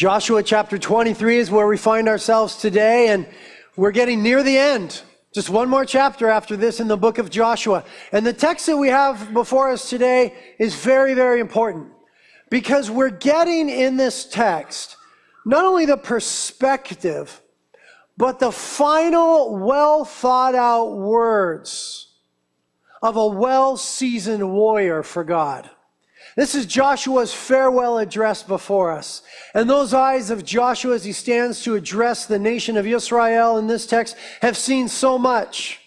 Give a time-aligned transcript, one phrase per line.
[0.00, 3.26] Joshua chapter 23 is where we find ourselves today, and
[3.76, 5.02] we're getting near the end.
[5.34, 7.84] Just one more chapter after this in the book of Joshua.
[8.10, 11.92] And the text that we have before us today is very, very important
[12.48, 14.96] because we're getting in this text
[15.44, 17.42] not only the perspective,
[18.16, 22.08] but the final, well thought out words
[23.02, 25.68] of a well seasoned warrior for God.
[26.40, 29.20] This is Joshua's farewell address before us.
[29.52, 33.66] And those eyes of Joshua as he stands to address the nation of Israel in
[33.66, 35.80] this text have seen so much.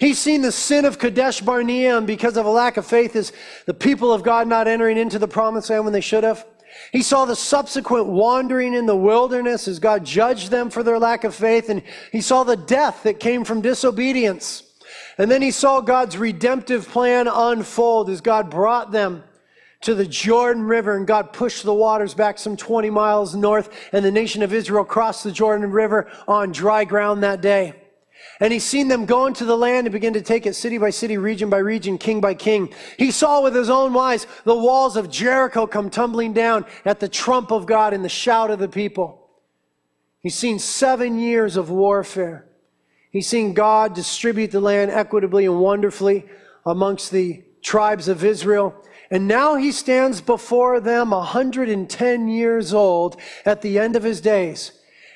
[0.00, 3.32] He's seen the sin of Kadesh Barnea, and because of a lack of faith, is
[3.66, 6.44] the people of God not entering into the promised land when they should have.
[6.90, 11.22] He saw the subsequent wandering in the wilderness as God judged them for their lack
[11.22, 14.64] of faith, and he saw the death that came from disobedience.
[15.18, 19.22] And then he saw God's redemptive plan unfold as God brought them
[19.84, 24.04] to the Jordan River, and God pushed the waters back some 20 miles north, and
[24.04, 27.74] the nation of Israel crossed the Jordan River on dry ground that day.
[28.40, 30.90] And he's seen them go into the land and begin to take it city by
[30.90, 32.72] city, region by region, king by king.
[32.98, 37.08] He saw with his own eyes the walls of Jericho come tumbling down at the
[37.08, 39.28] trump of God and the shout of the people.
[40.20, 42.46] He's seen seven years of warfare.
[43.10, 46.26] He's seen God distribute the land equitably and wonderfully
[46.66, 48.74] amongst the tribes of Israel.
[49.10, 54.72] And now he stands before them 110 years old at the end of his days.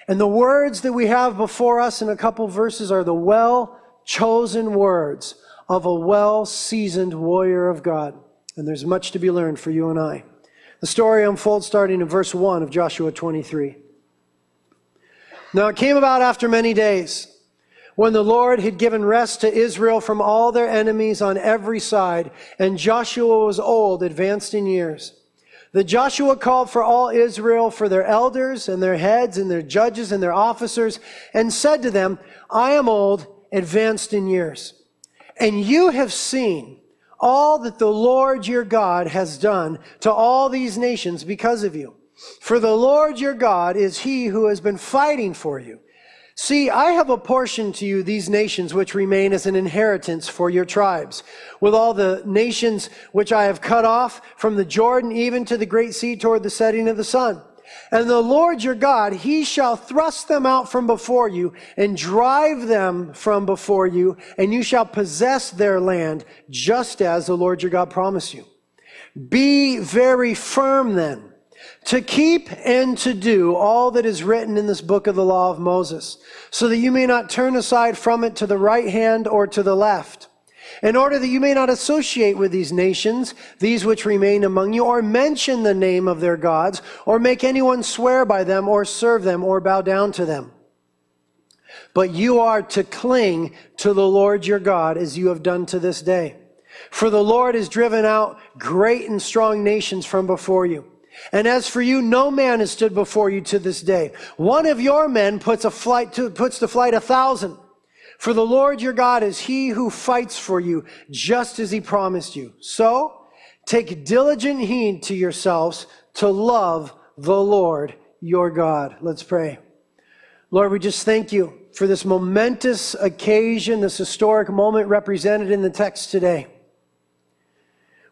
[0.06, 3.80] And the words that we have before us in a couple verses are the well
[4.04, 5.34] chosen words
[5.68, 8.14] of a well seasoned warrior of God.
[8.56, 10.24] And there's much to be learned for you and I.
[10.80, 13.76] The story unfolds starting in verse 1 of Joshua 23.
[15.52, 17.37] Now it came about after many days
[17.98, 22.30] when the Lord had given rest to Israel from all their enemies on every side,
[22.56, 25.14] and Joshua was old, advanced in years.
[25.72, 30.12] The Joshua called for all Israel, for their elders and their heads and their judges
[30.12, 31.00] and their officers,
[31.34, 34.80] and said to them, I am old, advanced in years.
[35.36, 36.78] And you have seen
[37.18, 41.96] all that the Lord your God has done to all these nations because of you.
[42.40, 45.80] For the Lord your God is he who has been fighting for you
[46.40, 50.64] See, I have apportioned to you these nations which remain as an inheritance for your
[50.64, 51.24] tribes,
[51.60, 55.66] with all the nations which I have cut off from the Jordan even to the
[55.66, 57.42] great sea toward the setting of the sun.
[57.90, 62.68] And the Lord your God, he shall thrust them out from before you and drive
[62.68, 67.70] them from before you, and you shall possess their land, just as the Lord your
[67.72, 68.44] God promised you.
[69.28, 71.34] Be very firm then
[71.84, 75.50] to keep and to do all that is written in this book of the law
[75.50, 76.18] of Moses,
[76.50, 79.62] so that you may not turn aside from it to the right hand or to
[79.62, 80.28] the left,
[80.82, 84.84] in order that you may not associate with these nations, these which remain among you,
[84.84, 89.22] or mention the name of their gods, or make anyone swear by them, or serve
[89.22, 90.52] them, or bow down to them.
[91.94, 95.78] But you are to cling to the Lord your God as you have done to
[95.78, 96.36] this day.
[96.90, 100.84] For the Lord has driven out great and strong nations from before you.
[101.32, 104.12] And as for you, no man has stood before you to this day.
[104.36, 107.56] One of your men puts a flight to, puts to flight a thousand.
[108.18, 112.34] For the Lord your God is he who fights for you, just as he promised
[112.34, 112.52] you.
[112.60, 113.26] So
[113.64, 118.96] take diligent heed to yourselves to love the Lord your God.
[119.00, 119.58] Let's pray.
[120.50, 125.70] Lord, we just thank you for this momentous occasion, this historic moment represented in the
[125.70, 126.48] text today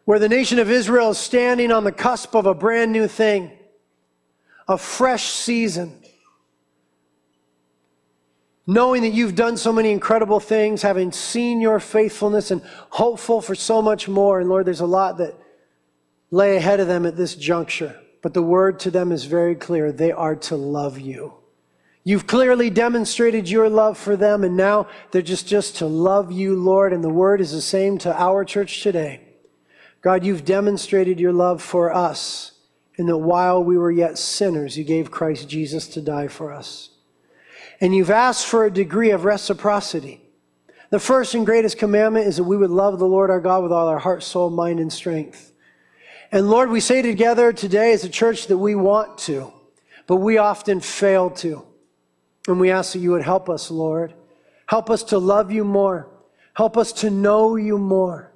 [0.07, 3.51] where the nation of Israel is standing on the cusp of a brand new thing,
[4.65, 6.01] a fresh season.
[8.65, 13.53] Knowing that you've done so many incredible things, having seen your faithfulness and hopeful for
[13.53, 14.39] so much more.
[14.39, 15.35] And Lord, there's a lot that
[16.31, 17.99] lay ahead of them at this juncture.
[18.21, 19.91] But the word to them is very clear.
[19.91, 21.33] They are to love you.
[22.05, 26.55] You've clearly demonstrated your love for them, and now they're just, just to love you,
[26.55, 26.93] Lord.
[26.93, 29.26] And the word is the same to our church today.
[30.01, 32.51] God, you've demonstrated your love for us
[32.95, 36.89] in that while we were yet sinners, you gave Christ Jesus to die for us.
[37.79, 40.21] And you've asked for a degree of reciprocity.
[40.89, 43.71] The first and greatest commandment is that we would love the Lord our God with
[43.71, 45.51] all our heart, soul, mind, and strength.
[46.31, 49.53] And Lord, we say together today as a church that we want to,
[50.07, 51.65] but we often fail to.
[52.47, 54.13] And we ask that you would help us, Lord.
[54.67, 56.09] Help us to love you more.
[56.53, 58.31] Help us to know you more.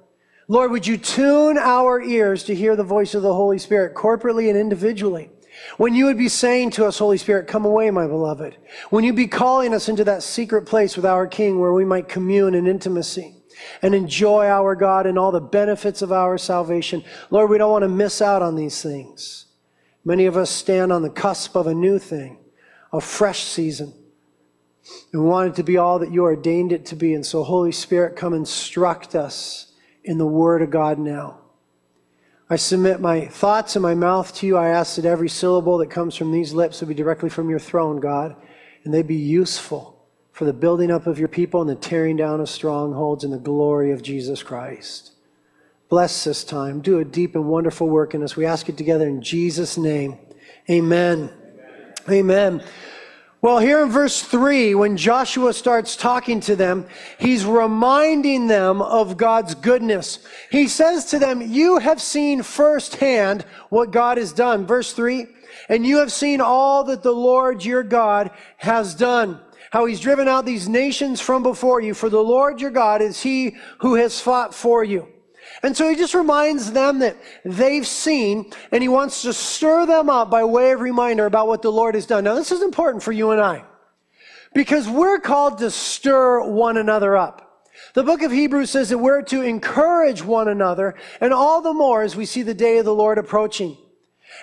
[0.48, 4.48] Lord, would you tune our ears to hear the voice of the Holy Spirit corporately
[4.48, 5.30] and individually?
[5.76, 8.56] When you would be saying to us, Holy Spirit, come away, my beloved.
[8.90, 12.08] When you'd be calling us into that secret place with our King where we might
[12.08, 13.36] commune in intimacy
[13.80, 17.04] and enjoy our God and all the benefits of our salvation.
[17.30, 19.46] Lord, we don't want to miss out on these things.
[20.04, 22.38] Many of us stand on the cusp of a new thing,
[22.92, 23.94] a fresh season.
[25.12, 27.14] And we want it to be all that you ordained it to be.
[27.14, 29.71] And so, Holy Spirit, come instruct us
[30.04, 31.38] in the Word of God now.
[32.50, 34.56] I submit my thoughts and my mouth to you.
[34.56, 37.58] I ask that every syllable that comes from these lips will be directly from your
[37.58, 38.36] throne, God,
[38.84, 42.40] and they be useful for the building up of your people and the tearing down
[42.40, 45.12] of strongholds in the glory of Jesus Christ.
[45.88, 46.80] Bless this time.
[46.80, 48.36] Do a deep and wonderful work in us.
[48.36, 50.18] We ask it together in Jesus' name.
[50.70, 51.30] Amen.
[52.08, 52.60] Amen.
[52.60, 52.64] Amen.
[53.42, 56.86] Well, here in verse 3, when Joshua starts talking to them,
[57.18, 60.20] he's reminding them of God's goodness.
[60.52, 64.64] He says to them, You have seen firsthand what God has done.
[64.64, 65.26] Verse 3,
[65.68, 69.40] and you have seen all that the Lord your God has done.
[69.72, 71.94] How he's driven out these nations from before you.
[71.94, 75.08] For the Lord your God is he who has fought for you.
[75.62, 80.10] And so he just reminds them that they've seen, and he wants to stir them
[80.10, 82.24] up by way of reminder about what the Lord has done.
[82.24, 83.64] Now, this is important for you and I,
[84.54, 87.48] because we're called to stir one another up.
[87.94, 92.02] The book of Hebrews says that we're to encourage one another, and all the more
[92.02, 93.76] as we see the day of the Lord approaching.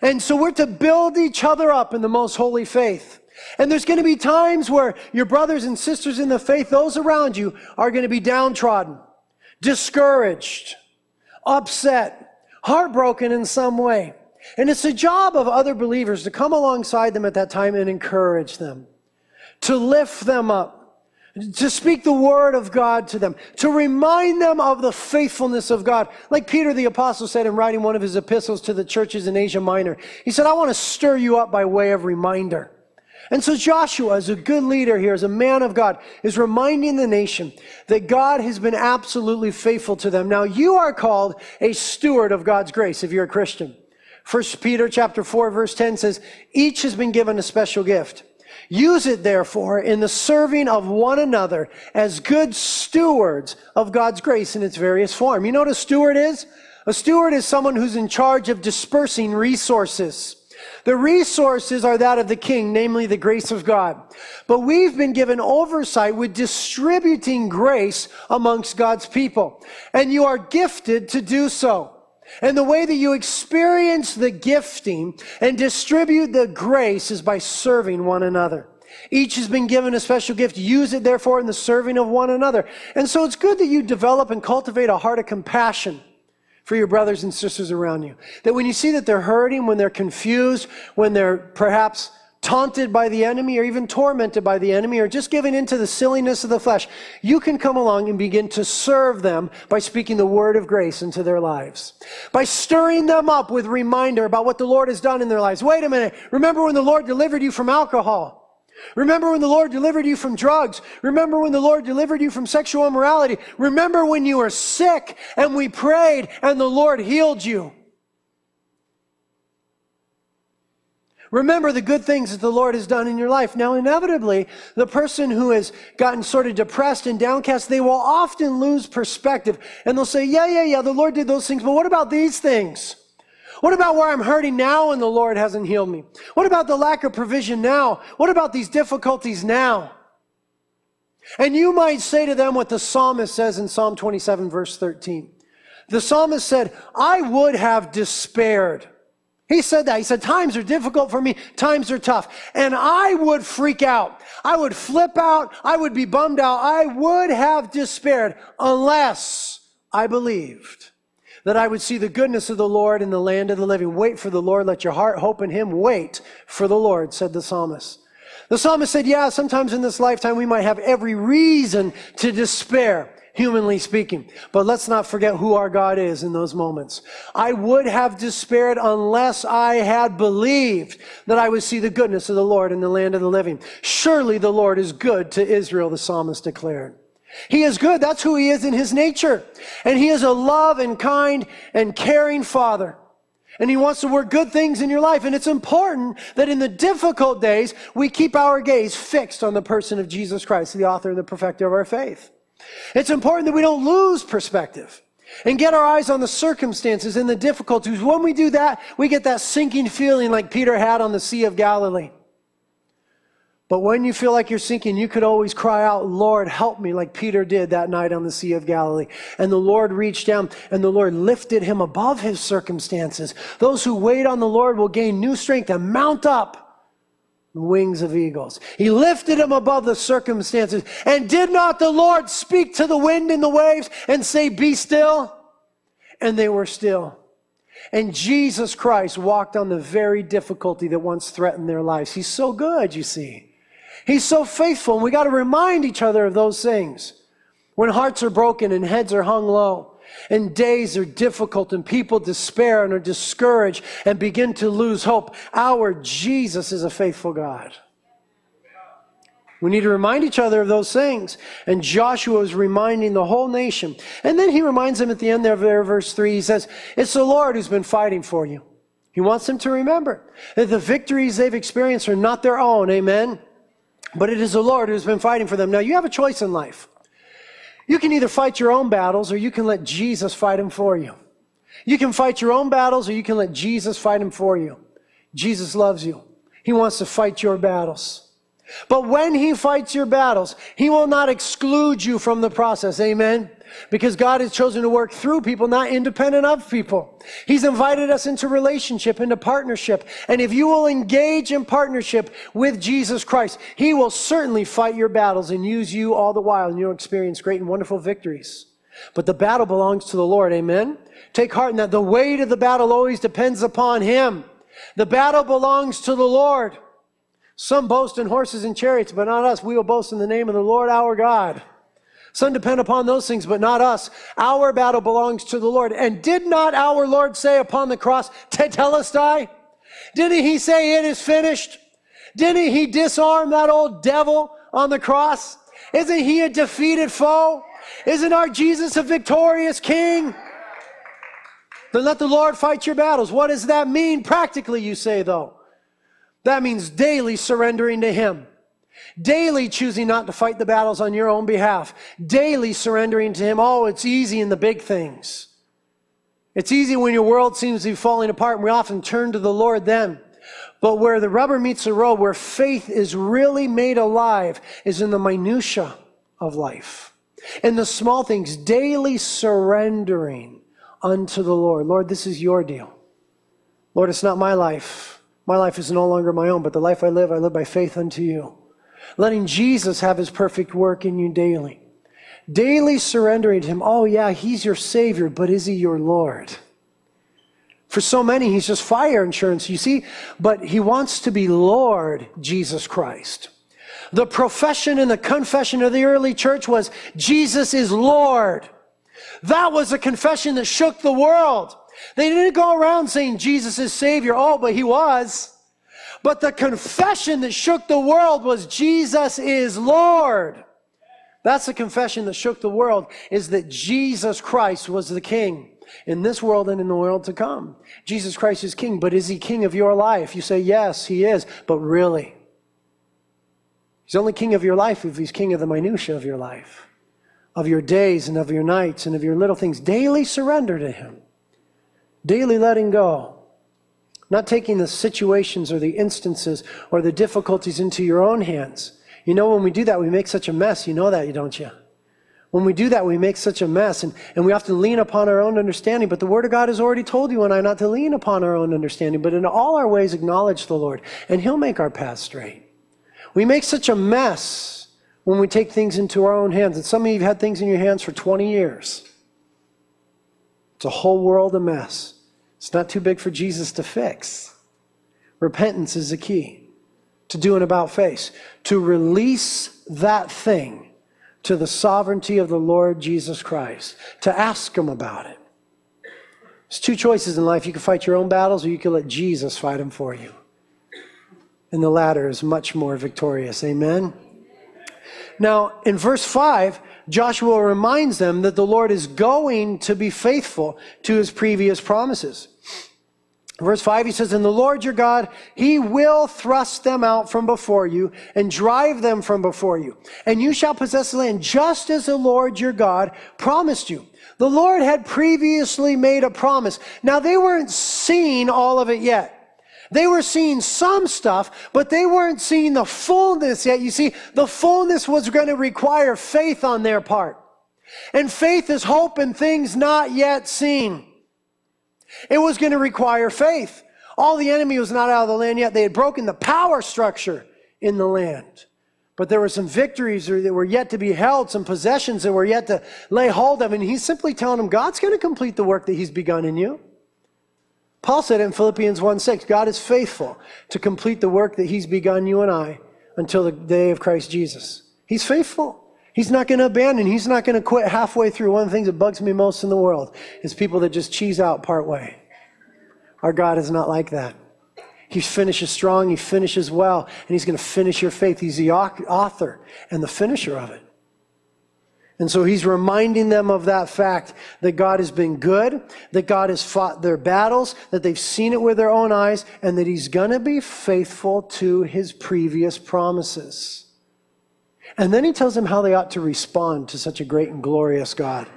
[0.01, 3.19] And so we're to build each other up in the most holy faith.
[3.57, 6.95] And there's going to be times where your brothers and sisters in the faith, those
[6.95, 8.97] around you, are going to be downtrodden,
[9.61, 10.75] discouraged,
[11.45, 14.13] upset, heartbroken in some way.
[14.57, 17.89] And it's the job of other believers to come alongside them at that time and
[17.89, 18.87] encourage them,
[19.61, 20.75] to lift them up,
[21.55, 25.83] to speak the word of God to them, to remind them of the faithfulness of
[25.83, 26.07] God.
[26.29, 29.37] Like Peter the apostle said in writing one of his epistles to the churches in
[29.37, 32.71] Asia Minor, he said, I want to stir you up by way of reminder.
[33.31, 36.95] And so Joshua, as a good leader here, as a man of God, is reminding
[36.95, 37.53] the nation
[37.87, 40.27] that God has been absolutely faithful to them.
[40.27, 43.75] Now you are called a steward of God's grace if you're a Christian.
[44.23, 46.21] First Peter chapter 4 verse 10 says,
[46.53, 48.23] each has been given a special gift.
[48.67, 54.55] Use it therefore in the serving of one another as good stewards of God's grace
[54.55, 55.45] in its various form.
[55.45, 56.45] You know what a steward is?
[56.85, 60.35] A steward is someone who's in charge of dispersing resources.
[60.83, 64.01] The resources are that of the king, namely the grace of God.
[64.47, 69.63] But we've been given oversight with distributing grace amongst God's people.
[69.93, 71.95] And you are gifted to do so.
[72.41, 78.05] And the way that you experience the gifting and distribute the grace is by serving
[78.05, 78.67] one another.
[79.11, 80.57] Each has been given a special gift.
[80.57, 82.67] Use it, therefore, in the serving of one another.
[82.95, 86.01] And so it's good that you develop and cultivate a heart of compassion
[86.69, 88.13] for your brothers and sisters around you.
[88.43, 92.11] That when you see that they're hurting, when they're confused, when they're perhaps
[92.41, 95.87] taunted by the enemy or even tormented by the enemy or just giving into the
[95.87, 96.87] silliness of the flesh,
[97.23, 101.01] you can come along and begin to serve them by speaking the word of grace
[101.01, 101.93] into their lives.
[102.31, 105.63] By stirring them up with reminder about what the Lord has done in their lives.
[105.63, 106.13] Wait a minute.
[106.29, 108.38] Remember when the Lord delivered you from alcohol?
[108.95, 110.81] Remember when the Lord delivered you from drugs.
[111.01, 113.37] Remember when the Lord delivered you from sexual immorality.
[113.57, 117.73] Remember when you were sick and we prayed and the Lord healed you.
[121.31, 123.55] Remember the good things that the Lord has done in your life.
[123.55, 128.59] Now, inevitably, the person who has gotten sort of depressed and downcast, they will often
[128.59, 131.85] lose perspective and they'll say, yeah, yeah, yeah, the Lord did those things, but what
[131.85, 132.95] about these things?
[133.61, 136.03] What about where I'm hurting now and the Lord hasn't healed me?
[136.33, 138.01] What about the lack of provision now?
[138.17, 139.91] What about these difficulties now?
[141.37, 145.31] And you might say to them what the psalmist says in Psalm 27 verse 13.
[145.89, 148.87] The psalmist said, I would have despaired.
[149.47, 149.97] He said that.
[149.97, 151.35] He said, times are difficult for me.
[151.55, 152.51] Times are tough.
[152.53, 154.21] And I would freak out.
[154.43, 155.53] I would flip out.
[155.63, 156.59] I would be bummed out.
[156.59, 159.59] I would have despaired unless
[159.91, 160.91] I believed
[161.45, 163.95] that I would see the goodness of the Lord in the land of the living.
[163.95, 164.65] Wait for the Lord.
[164.65, 165.71] Let your heart hope in him.
[165.71, 167.99] Wait for the Lord, said the psalmist.
[168.49, 173.13] The psalmist said, yeah, sometimes in this lifetime we might have every reason to despair,
[173.33, 174.29] humanly speaking.
[174.51, 177.03] But let's not forget who our God is in those moments.
[177.35, 182.35] I would have despaired unless I had believed that I would see the goodness of
[182.35, 183.59] the Lord in the land of the living.
[183.81, 186.95] Surely the Lord is good to Israel, the psalmist declared.
[187.47, 188.01] He is good.
[188.01, 189.43] That's who he is in his nature.
[189.85, 192.97] And he is a love and kind and caring father.
[193.59, 195.25] And he wants to work good things in your life.
[195.25, 199.61] And it's important that in the difficult days, we keep our gaze fixed on the
[199.61, 202.31] person of Jesus Christ, the author and the perfecter of our faith.
[202.95, 205.01] It's important that we don't lose perspective
[205.45, 208.01] and get our eyes on the circumstances and the difficulties.
[208.01, 211.45] When we do that, we get that sinking feeling like Peter had on the Sea
[211.45, 212.11] of Galilee.
[213.69, 216.91] But when you feel like you're sinking, you could always cry out, Lord, help me,
[216.91, 219.05] like Peter did that night on the Sea of Galilee.
[219.37, 223.35] And the Lord reached down and the Lord lifted him above his circumstances.
[223.59, 226.65] Those who wait on the Lord will gain new strength and mount up
[227.53, 228.59] wings of eagles.
[228.77, 230.83] He lifted him above the circumstances.
[231.05, 234.73] And did not the Lord speak to the wind and the waves and say, Be
[234.73, 235.35] still?
[236.19, 237.19] And they were still.
[237.91, 242.13] And Jesus Christ walked on the very difficulty that once threatened their lives.
[242.13, 243.48] He's so good, you see.
[244.09, 247.13] He's so faithful, and we got to remind each other of those things.
[247.75, 249.99] When hearts are broken and heads are hung low,
[250.31, 255.35] and days are difficult, and people despair and are discouraged and begin to lose hope,
[255.53, 257.75] our Jesus is a faithful God.
[259.61, 261.37] We need to remind each other of those things.
[261.67, 263.95] And Joshua is reminding the whole nation.
[264.23, 266.31] And then he reminds them at the end there verse 3.
[266.31, 268.63] He says, It's the Lord who's been fighting for you.
[269.11, 270.23] He wants them to remember
[270.55, 272.89] that the victories they've experienced are not their own.
[272.89, 273.37] Amen.
[274.15, 275.71] But it is the Lord who's been fighting for them.
[275.71, 276.87] Now, you have a choice in life.
[277.87, 280.97] You can either fight your own battles or you can let Jesus fight them for
[280.97, 281.15] you.
[281.85, 284.77] You can fight your own battles or you can let Jesus fight them for you.
[285.33, 286.23] Jesus loves you.
[286.63, 288.27] He wants to fight your battles.
[288.87, 292.99] But when he fights your battles, he will not exclude you from the process.
[292.99, 293.49] Amen.
[293.89, 297.21] Because God has chosen to work through people, not independent of people.
[297.45, 300.07] He's invited us into relationship, into partnership.
[300.27, 305.09] And if you will engage in partnership with Jesus Christ, He will certainly fight your
[305.09, 308.65] battles and use you all the while, and you'll experience great and wonderful victories.
[309.13, 310.51] But the battle belongs to the Lord.
[310.53, 310.97] Amen.
[311.33, 311.91] Take heart in that.
[311.91, 314.43] The weight of the battle always depends upon Him.
[314.95, 316.77] The battle belongs to the Lord.
[317.55, 319.61] Some boast in horses and chariots, but not us.
[319.61, 321.61] We will boast in the name of the Lord our God.
[322.33, 324.09] Some depend upon those things, but not us.
[324.37, 325.91] Our battle belongs to the Lord.
[325.91, 329.49] And did not our Lord say upon the cross, Tetelestai?
[330.15, 331.77] Didn't he say it is finished?
[332.35, 335.57] Didn't he disarm that old devil on the cross?
[335.93, 337.63] Isn't he a defeated foe?
[338.05, 340.35] Isn't our Jesus a victorious king?
[341.91, 343.31] Then let the Lord fight your battles.
[343.31, 345.55] What does that mean practically, you say, though?
[346.43, 348.47] That means daily surrendering to him.
[349.19, 351.93] Daily choosing not to fight the battles on your own behalf.
[352.23, 353.59] Daily surrendering to Him.
[353.59, 355.47] Oh, it's easy in the big things.
[356.55, 359.39] It's easy when your world seems to be falling apart, and we often turn to
[359.39, 360.19] the Lord then.
[360.81, 365.09] But where the rubber meets the road, where faith is really made alive, is in
[365.09, 365.95] the minutia
[366.39, 367.13] of life.
[367.63, 370.61] In the small things, daily surrendering
[371.01, 371.85] unto the Lord.
[371.85, 372.93] Lord, this is your deal.
[373.93, 375.21] Lord, it's not my life.
[375.45, 377.63] My life is no longer my own, but the life I live, I live by
[377.63, 378.58] faith unto you
[379.17, 381.81] letting Jesus have his perfect work in you daily.
[382.51, 383.81] Daily surrendering to him.
[383.83, 386.51] Oh, yeah, he's your Savior, but is he your Lord?
[387.87, 390.05] For so many, he's just fire insurance, you see,
[390.39, 393.49] but he wants to be Lord Jesus Christ.
[394.11, 398.67] The profession and the confession of the early church was Jesus is Lord.
[399.43, 401.75] That was a confession that shook the world.
[402.15, 404.33] They didn't go around saying Jesus is Savior.
[404.35, 405.55] Oh, but he was.
[406.23, 410.63] But the confession that shook the world was Jesus is Lord.
[411.43, 415.71] That's the confession that shook the world is that Jesus Christ was the king
[416.05, 417.75] in this world and in the world to come.
[418.05, 420.35] Jesus Christ is king, but is he king of your life?
[420.35, 422.35] You say, yes, he is, but really?
[424.05, 426.87] He's only king of your life if he's king of the minutia of your life,
[427.55, 429.79] of your days and of your nights and of your little things.
[429.79, 431.21] Daily surrender to him.
[432.25, 433.38] Daily letting go.
[434.29, 438.93] Not taking the situations or the instances or the difficulties into your own hands.
[439.25, 440.87] You know, when we do that, we make such a mess.
[440.87, 441.71] You know that, you don't you?
[442.51, 445.29] When we do that, we make such a mess and, and we often lean upon
[445.29, 446.09] our own understanding.
[446.09, 448.43] But the Word of God has already told you and I not to lean upon
[448.43, 451.91] our own understanding, but in all our ways acknowledge the Lord and He'll make our
[451.91, 452.63] path straight.
[453.35, 454.87] We make such a mess
[455.25, 456.75] when we take things into our own hands.
[456.75, 459.07] And some of you have had things in your hands for 20 years.
[460.77, 462.15] It's a whole world of mess.
[462.59, 464.53] It's not too big for Jesus to fix.
[465.39, 466.65] Repentance is the key
[467.29, 468.31] to do an about face,
[468.65, 470.91] to release that thing
[471.43, 475.39] to the sovereignty of the Lord Jesus Christ, to ask Him about it.
[476.67, 477.65] There's two choices in life.
[477.65, 480.33] You can fight your own battles or you can let Jesus fight them for you.
[481.71, 483.63] And the latter is much more victorious.
[483.63, 484.13] Amen?
[485.39, 490.77] Now, in verse 5, Joshua reminds them that the Lord is going to be faithful
[491.03, 492.49] to his previous promises.
[493.59, 497.45] Verse 5, he says, And the Lord your God, he will thrust them out from
[497.45, 499.97] before you and drive them from before you.
[500.25, 504.05] And you shall possess the land just as the Lord your God promised you.
[504.37, 506.79] The Lord had previously made a promise.
[507.03, 509.38] Now they weren't seeing all of it yet.
[509.91, 513.79] They were seeing some stuff, but they weren't seeing the fullness yet.
[513.79, 517.37] You see, the fullness was going to require faith on their part.
[518.13, 521.05] And faith is hope in things not yet seen.
[522.29, 523.83] It was going to require faith.
[524.17, 525.73] All the enemy was not out of the land yet.
[525.73, 527.45] They had broken the power structure
[527.81, 528.65] in the land.
[529.15, 532.45] But there were some victories that were yet to be held, some possessions that were
[532.45, 533.73] yet to lay hold of.
[533.73, 536.57] And he's simply telling them, God's going to complete the work that he's begun in
[536.57, 536.79] you.
[538.01, 541.85] Paul said in Philippians 1 6, God is faithful to complete the work that he's
[541.85, 542.79] begun you and I
[543.17, 544.83] until the day of Christ Jesus.
[545.05, 545.83] He's faithful.
[546.13, 547.05] He's not going to abandon.
[547.07, 548.51] He's not going to quit halfway through.
[548.51, 551.11] One of the things that bugs me most in the world is people that just
[551.11, 552.17] cheese out part way.
[553.21, 554.35] Our God is not like that.
[555.09, 558.39] He finishes strong, he finishes well, and he's going to finish your faith.
[558.39, 560.81] He's the author and the finisher of it.
[562.19, 566.49] And so he's reminding them of that fact that God has been good, that God
[566.49, 570.09] has fought their battles, that they've seen it with their own eyes, and that he's
[570.09, 573.85] going to be faithful to his previous promises.
[574.97, 577.63] And then he tells them how they ought to respond to such a great and
[577.63, 578.49] glorious God.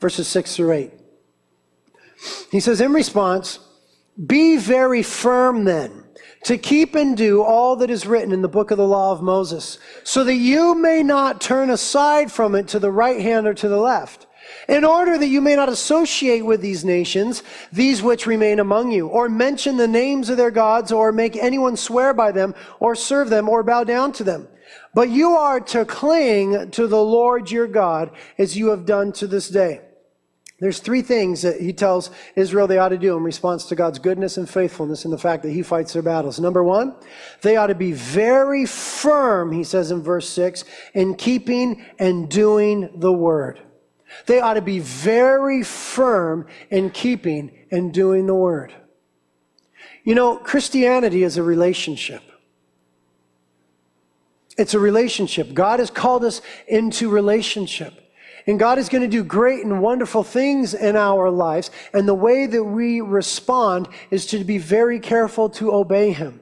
[0.00, 0.92] Verses 6 through 8.
[2.50, 3.58] He says, in response,
[4.26, 5.99] be very firm then
[6.44, 9.22] to keep and do all that is written in the book of the law of
[9.22, 13.54] Moses, so that you may not turn aside from it to the right hand or
[13.54, 14.26] to the left,
[14.68, 17.42] in order that you may not associate with these nations,
[17.72, 21.76] these which remain among you, or mention the names of their gods, or make anyone
[21.76, 24.48] swear by them, or serve them, or bow down to them.
[24.94, 29.26] But you are to cling to the Lord your God, as you have done to
[29.26, 29.82] this day.
[30.60, 33.98] There's three things that he tells Israel they ought to do in response to God's
[33.98, 36.38] goodness and faithfulness and the fact that he fights their battles.
[36.38, 36.94] Number one,
[37.40, 42.90] they ought to be very firm, he says in verse six, in keeping and doing
[42.94, 43.58] the word.
[44.26, 48.74] They ought to be very firm in keeping and doing the word.
[50.04, 52.22] You know, Christianity is a relationship.
[54.58, 55.54] It's a relationship.
[55.54, 57.94] God has called us into relationship.
[58.46, 61.70] And God is going to do great and wonderful things in our lives.
[61.92, 66.40] And the way that we respond is to be very careful to obey Him.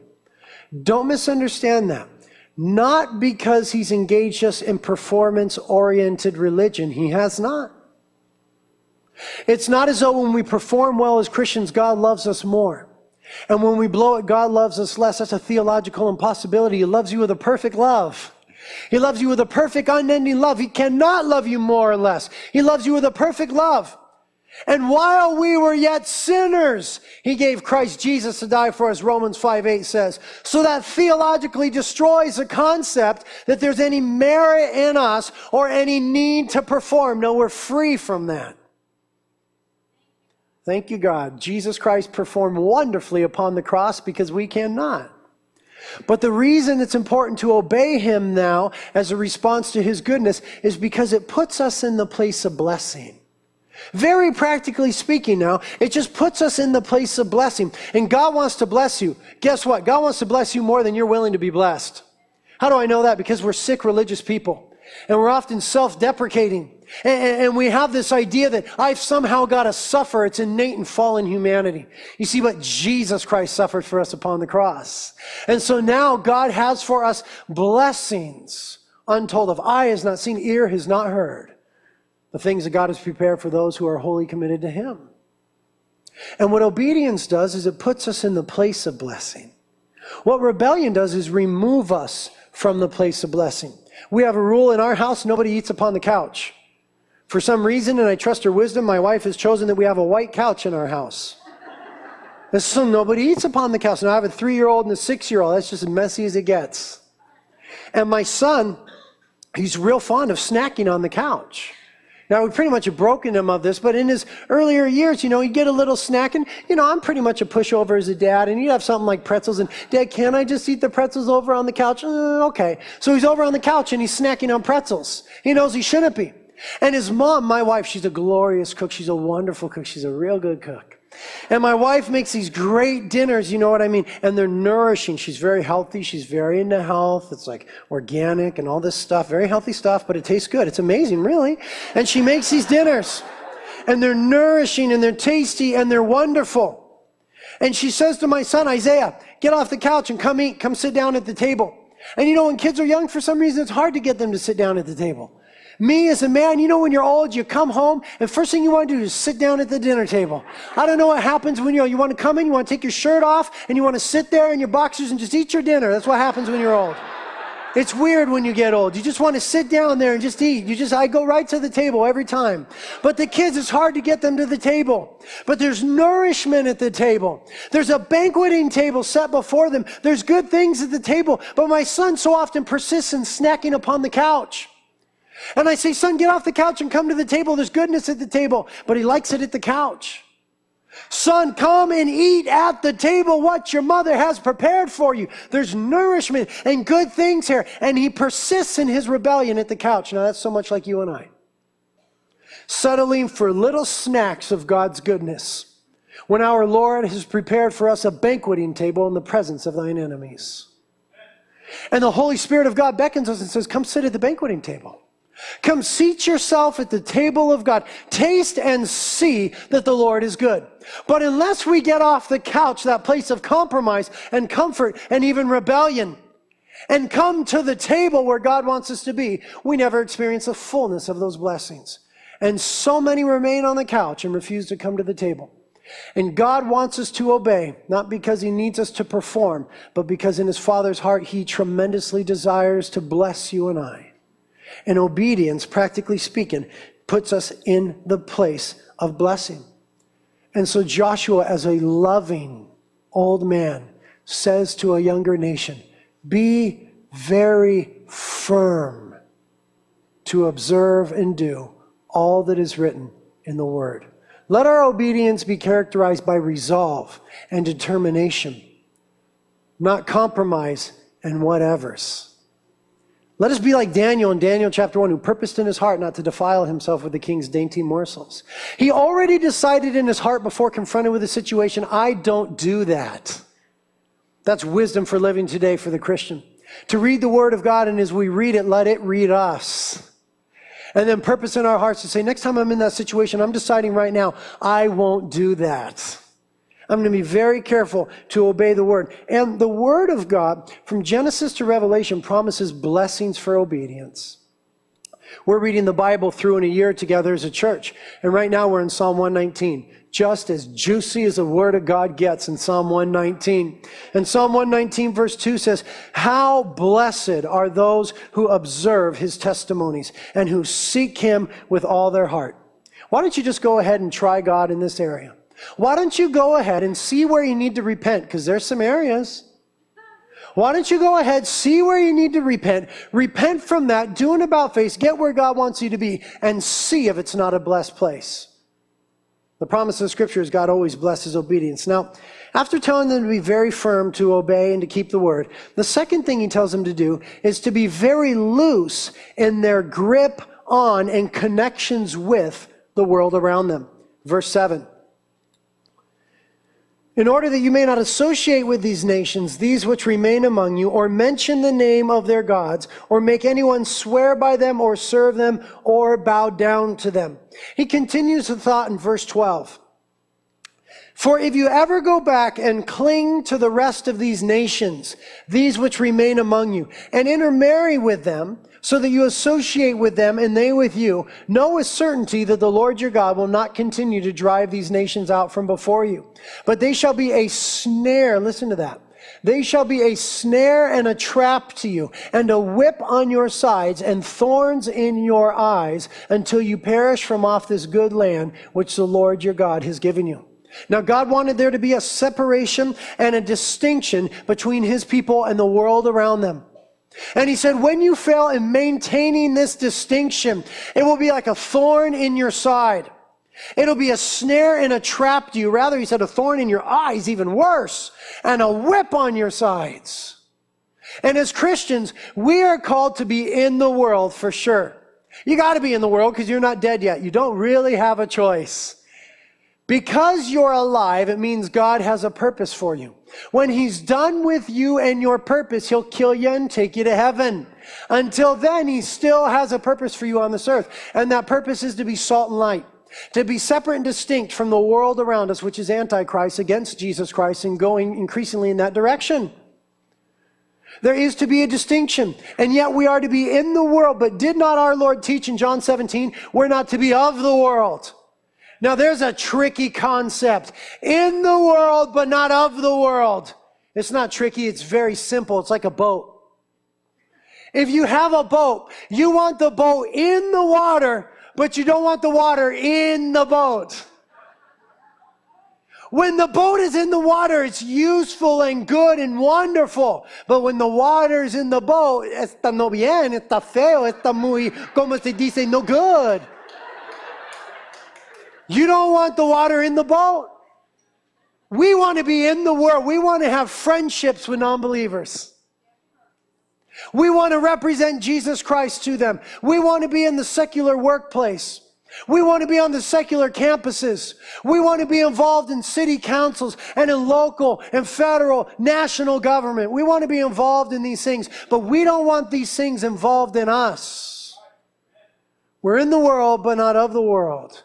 [0.82, 2.08] Don't misunderstand that.
[2.56, 6.90] Not because He's engaged us in performance oriented religion.
[6.90, 7.72] He has not.
[9.46, 12.88] It's not as though when we perform well as Christians, God loves us more.
[13.48, 15.18] And when we blow it, God loves us less.
[15.18, 16.78] That's a theological impossibility.
[16.78, 18.34] He loves you with a perfect love.
[18.90, 20.58] He loves you with a perfect, unending love.
[20.58, 22.30] He cannot love you more or less.
[22.52, 23.96] He loves you with a perfect love.
[24.66, 29.36] And while we were yet sinners, he gave Christ Jesus to die for us, Romans
[29.36, 30.20] 5 8 says.
[30.42, 36.50] So that theologically destroys the concept that there's any merit in us or any need
[36.50, 37.20] to perform.
[37.20, 38.56] No, we're free from that.
[40.64, 41.40] Thank you, God.
[41.40, 45.10] Jesus Christ performed wonderfully upon the cross because we cannot.
[46.06, 50.42] But the reason it's important to obey him now as a response to his goodness
[50.62, 53.18] is because it puts us in the place of blessing.
[53.92, 57.72] Very practically speaking now, it just puts us in the place of blessing.
[57.94, 59.16] And God wants to bless you.
[59.40, 59.84] Guess what?
[59.84, 62.02] God wants to bless you more than you're willing to be blessed.
[62.58, 63.18] How do I know that?
[63.18, 64.74] Because we're sick religious people.
[65.08, 66.72] And we're often self-deprecating.
[67.04, 70.24] And, and, we have this idea that I've somehow got to suffer.
[70.24, 71.86] It's innate in fallen humanity.
[72.18, 75.12] You see, but Jesus Christ suffered for us upon the cross.
[75.46, 80.68] And so now God has for us blessings untold of eye has not seen, ear
[80.68, 81.54] has not heard.
[82.32, 85.08] The things that God has prepared for those who are wholly committed to Him.
[86.38, 89.52] And what obedience does is it puts us in the place of blessing.
[90.24, 93.72] What rebellion does is remove us from the place of blessing.
[94.10, 96.54] We have a rule in our house nobody eats upon the couch.
[97.28, 99.98] For some reason, and I trust her wisdom, my wife has chosen that we have
[99.98, 101.36] a white couch in our house.
[102.58, 104.02] So nobody eats upon the couch.
[104.02, 105.54] Now I have a three year old and a six year old.
[105.54, 107.02] That's just as messy as it gets.
[107.92, 108.78] And my son,
[109.54, 111.74] he's real fond of snacking on the couch.
[112.30, 115.30] Now, we pretty much have broken him of this, but in his earlier years, you
[115.30, 118.08] know, he'd get a little snack, and, you know, I'm pretty much a pushover as
[118.08, 120.90] a dad, and he'd have something like pretzels, and, Dad, can I just eat the
[120.90, 122.04] pretzels over on the couch?
[122.04, 122.80] Uh, okay.
[123.00, 125.22] So he's over on the couch, and he's snacking on pretzels.
[125.42, 126.34] He knows he shouldn't be.
[126.80, 128.90] And his mom, my wife, she's a glorious cook.
[128.90, 129.86] She's a wonderful cook.
[129.86, 130.98] She's a real good cook.
[131.50, 134.06] And my wife makes these great dinners, you know what I mean?
[134.22, 135.16] And they're nourishing.
[135.16, 136.02] She's very healthy.
[136.02, 137.32] She's very into health.
[137.32, 139.28] It's like organic and all this stuff.
[139.28, 140.68] Very healthy stuff, but it tastes good.
[140.68, 141.58] It's amazing, really.
[141.94, 143.22] And she makes these dinners.
[143.86, 146.84] And they're nourishing and they're tasty and they're wonderful.
[147.60, 150.60] And she says to my son, Isaiah, get off the couch and come eat.
[150.60, 151.74] Come sit down at the table.
[152.16, 154.32] And you know, when kids are young, for some reason, it's hard to get them
[154.32, 155.37] to sit down at the table.
[155.80, 158.64] Me as a man, you know, when you're old, you come home and first thing
[158.64, 160.44] you want to do is sit down at the dinner table.
[160.76, 162.74] I don't know what happens when you're, you want to come in, you want to
[162.74, 165.34] take your shirt off, and you want to sit there in your boxers and just
[165.34, 165.92] eat your dinner.
[165.92, 166.96] That's what happens when you're old.
[167.76, 168.96] It's weird when you get old.
[168.96, 170.64] You just want to sit down there and just eat.
[170.64, 172.66] You just, I go right to the table every time.
[173.00, 175.22] But the kids, it's hard to get them to the table.
[175.46, 177.46] But there's nourishment at the table.
[177.70, 179.84] There's a banqueting table set before them.
[180.02, 181.40] There's good things at the table.
[181.54, 184.68] But my son so often persists in snacking upon the couch.
[185.56, 187.56] And I say, son, get off the couch and come to the table.
[187.56, 188.68] There's goodness at the table.
[188.86, 190.24] But he likes it at the couch.
[191.10, 195.28] Son, come and eat at the table what your mother has prepared for you.
[195.50, 197.66] There's nourishment and good things here.
[197.80, 200.12] And he persists in his rebellion at the couch.
[200.12, 201.28] Now, that's so much like you and I.
[202.66, 205.76] Settling for little snacks of God's goodness
[206.26, 209.98] when our Lord has prepared for us a banqueting table in the presence of thine
[209.98, 210.66] enemies.
[211.92, 214.60] And the Holy Spirit of God beckons us and says, Come sit at the banqueting
[214.60, 215.00] table.
[215.62, 217.84] Come seat yourself at the table of God.
[218.10, 220.66] Taste and see that the Lord is good.
[221.06, 225.48] But unless we get off the couch, that place of compromise and comfort and even
[225.48, 226.16] rebellion,
[226.88, 230.54] and come to the table where God wants us to be, we never experience the
[230.54, 231.98] fullness of those blessings.
[232.40, 235.50] And so many remain on the couch and refuse to come to the table.
[236.14, 240.38] And God wants us to obey, not because He needs us to perform, but because
[240.38, 244.07] in His Father's heart, He tremendously desires to bless you and I.
[244.86, 246.66] And obedience, practically speaking,
[247.06, 249.64] puts us in the place of blessing.
[250.54, 252.68] And so Joshua, as a loving
[253.12, 253.88] old man,
[254.24, 255.82] says to a younger nation,
[256.26, 259.16] Be very firm
[260.24, 261.70] to observe and do
[262.08, 263.10] all that is written
[263.44, 264.06] in the Word.
[264.48, 268.62] Let our obedience be characterized by resolve and determination,
[269.78, 272.34] not compromise and whatevers.
[273.40, 276.16] Let us be like Daniel in Daniel chapter 1, who purposed in his heart not
[276.16, 278.42] to defile himself with the king's dainty morsels.
[278.76, 283.40] He already decided in his heart before confronted with the situation, I don't do that.
[284.42, 286.42] That's wisdom for living today for the Christian.
[286.88, 290.10] To read the word of God, and as we read it, let it read us.
[290.94, 293.52] And then purpose in our hearts to say, next time I'm in that situation, I'm
[293.52, 296.20] deciding right now, I won't do that.
[296.88, 299.14] I'm going to be very careful to obey the word.
[299.28, 304.38] And the word of God, from Genesis to Revelation, promises blessings for obedience.
[305.44, 307.94] We're reading the Bible through in a year together as a church.
[308.22, 309.94] And right now we're in Psalm 119.
[310.10, 313.82] Just as juicy as the word of God gets in Psalm 119.
[314.14, 320.48] And Psalm 119 verse 2 says, How blessed are those who observe his testimonies and
[320.48, 322.56] who seek him with all their heart.
[323.10, 325.34] Why don't you just go ahead and try God in this area?
[325.76, 328.24] Why don't you go ahead and see where you need to repent?
[328.24, 329.44] Because there's some areas.
[330.54, 334.34] Why don't you go ahead, see where you need to repent, repent from that, do
[334.34, 337.54] an about face, get where God wants you to be, and see if it's not
[337.54, 338.48] a blessed place.
[339.60, 341.86] The promise of Scripture is God always blesses obedience.
[341.86, 342.12] Now,
[342.54, 345.84] after telling them to be very firm to obey and to keep the word, the
[345.84, 350.42] second thing he tells them to do is to be very loose in their grip
[350.66, 353.88] on and connections with the world around them.
[354.24, 354.86] Verse 7
[357.18, 360.88] in order that you may not associate with these nations, these which remain among you,
[360.88, 365.34] or mention the name of their gods, or make anyone swear by them, or serve
[365.34, 367.36] them, or bow down to them.
[367.76, 369.80] He continues the thought in verse 12.
[371.12, 375.16] For if you ever go back and cling to the rest of these nations,
[375.48, 380.38] these which remain among you, and intermarry with them, so that you associate with them
[380.38, 384.20] and they with you, know with certainty that the Lord your God will not continue
[384.20, 386.26] to drive these nations out from before you.
[386.64, 389.00] But they shall be a snare, listen to that.
[389.44, 393.48] They shall be a snare and a trap to you, and a whip on your
[393.48, 398.96] sides, and thorns in your eyes, until you perish from off this good land which
[398.96, 400.44] the Lord your God has given you.
[400.88, 405.58] Now, God wanted there to be a separation and a distinction between his people and
[405.58, 406.64] the world around them.
[407.34, 411.54] And he said, when you fail in maintaining this distinction, it will be like a
[411.54, 413.10] thorn in your side.
[413.76, 415.70] It'll be a snare and a trap to you.
[415.70, 418.12] Rather, he said, a thorn in your eyes, even worse,
[418.44, 420.36] and a whip on your sides.
[421.22, 424.96] And as Christians, we are called to be in the world for sure.
[425.44, 427.22] You got to be in the world because you're not dead yet.
[427.22, 428.97] You don't really have a choice.
[429.88, 433.14] Because you're alive, it means God has a purpose for you.
[433.52, 437.16] When he's done with you and your purpose, he'll kill you and take you to
[437.16, 437.66] heaven.
[438.10, 440.90] Until then, he still has a purpose for you on this earth.
[441.14, 442.86] And that purpose is to be salt and light.
[443.32, 447.32] To be separate and distinct from the world around us, which is Antichrist against Jesus
[447.32, 449.50] Christ and going increasingly in that direction.
[451.00, 452.34] There is to be a distinction.
[452.58, 454.18] And yet we are to be in the world.
[454.18, 457.56] But did not our Lord teach in John 17, we're not to be of the
[457.56, 458.12] world?
[458.80, 460.72] Now there's a tricky concept.
[461.02, 463.54] In the world, but not of the world.
[463.94, 464.68] It's not tricky.
[464.68, 465.58] It's very simple.
[465.58, 466.34] It's like a boat.
[467.74, 472.04] If you have a boat, you want the boat in the water, but you don't
[472.04, 474.04] want the water in the boat.
[476.10, 480.24] When the boat is in the water, it's useful and good and wonderful.
[480.46, 484.70] But when the water is in the boat, está no bien, está feo, está muy,
[484.94, 486.40] como se dice, no good.
[488.68, 490.50] You don't want the water in the boat.
[491.70, 493.04] We want to be in the world.
[493.04, 495.54] We want to have friendships with non-believers.
[497.12, 499.40] We want to represent Jesus Christ to them.
[499.62, 501.80] We want to be in the secular workplace.
[502.26, 504.34] We want to be on the secular campuses.
[504.64, 509.92] We want to be involved in city councils and in local and federal, national government.
[509.92, 513.56] We want to be involved in these things, but we don't want these things involved
[513.56, 514.56] in us.
[515.82, 517.84] We're in the world, but not of the world.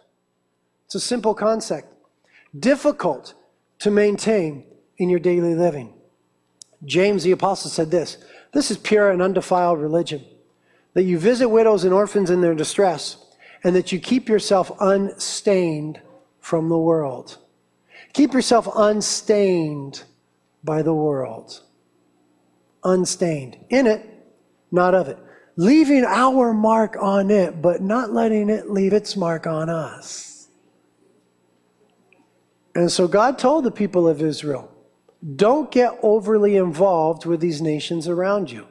[0.93, 1.87] It's a simple concept,
[2.59, 3.33] difficult
[3.79, 4.63] to maintain
[4.99, 5.91] in your daily living.
[6.85, 10.23] James the Apostle said this This is pure and undefiled religion,
[10.93, 13.17] that you visit widows and orphans in their distress
[13.63, 15.99] and that you keep yourself unstained
[16.39, 17.39] from the world.
[18.13, 20.03] Keep yourself unstained
[20.63, 21.63] by the world.
[22.83, 23.57] Unstained.
[23.71, 24.07] In it,
[24.71, 25.17] not of it.
[25.55, 30.32] Leaving our mark on it, but not letting it leave its mark on us.
[32.75, 34.71] And so God told the people of Israel,
[35.35, 38.67] don't get overly involved with these nations around you.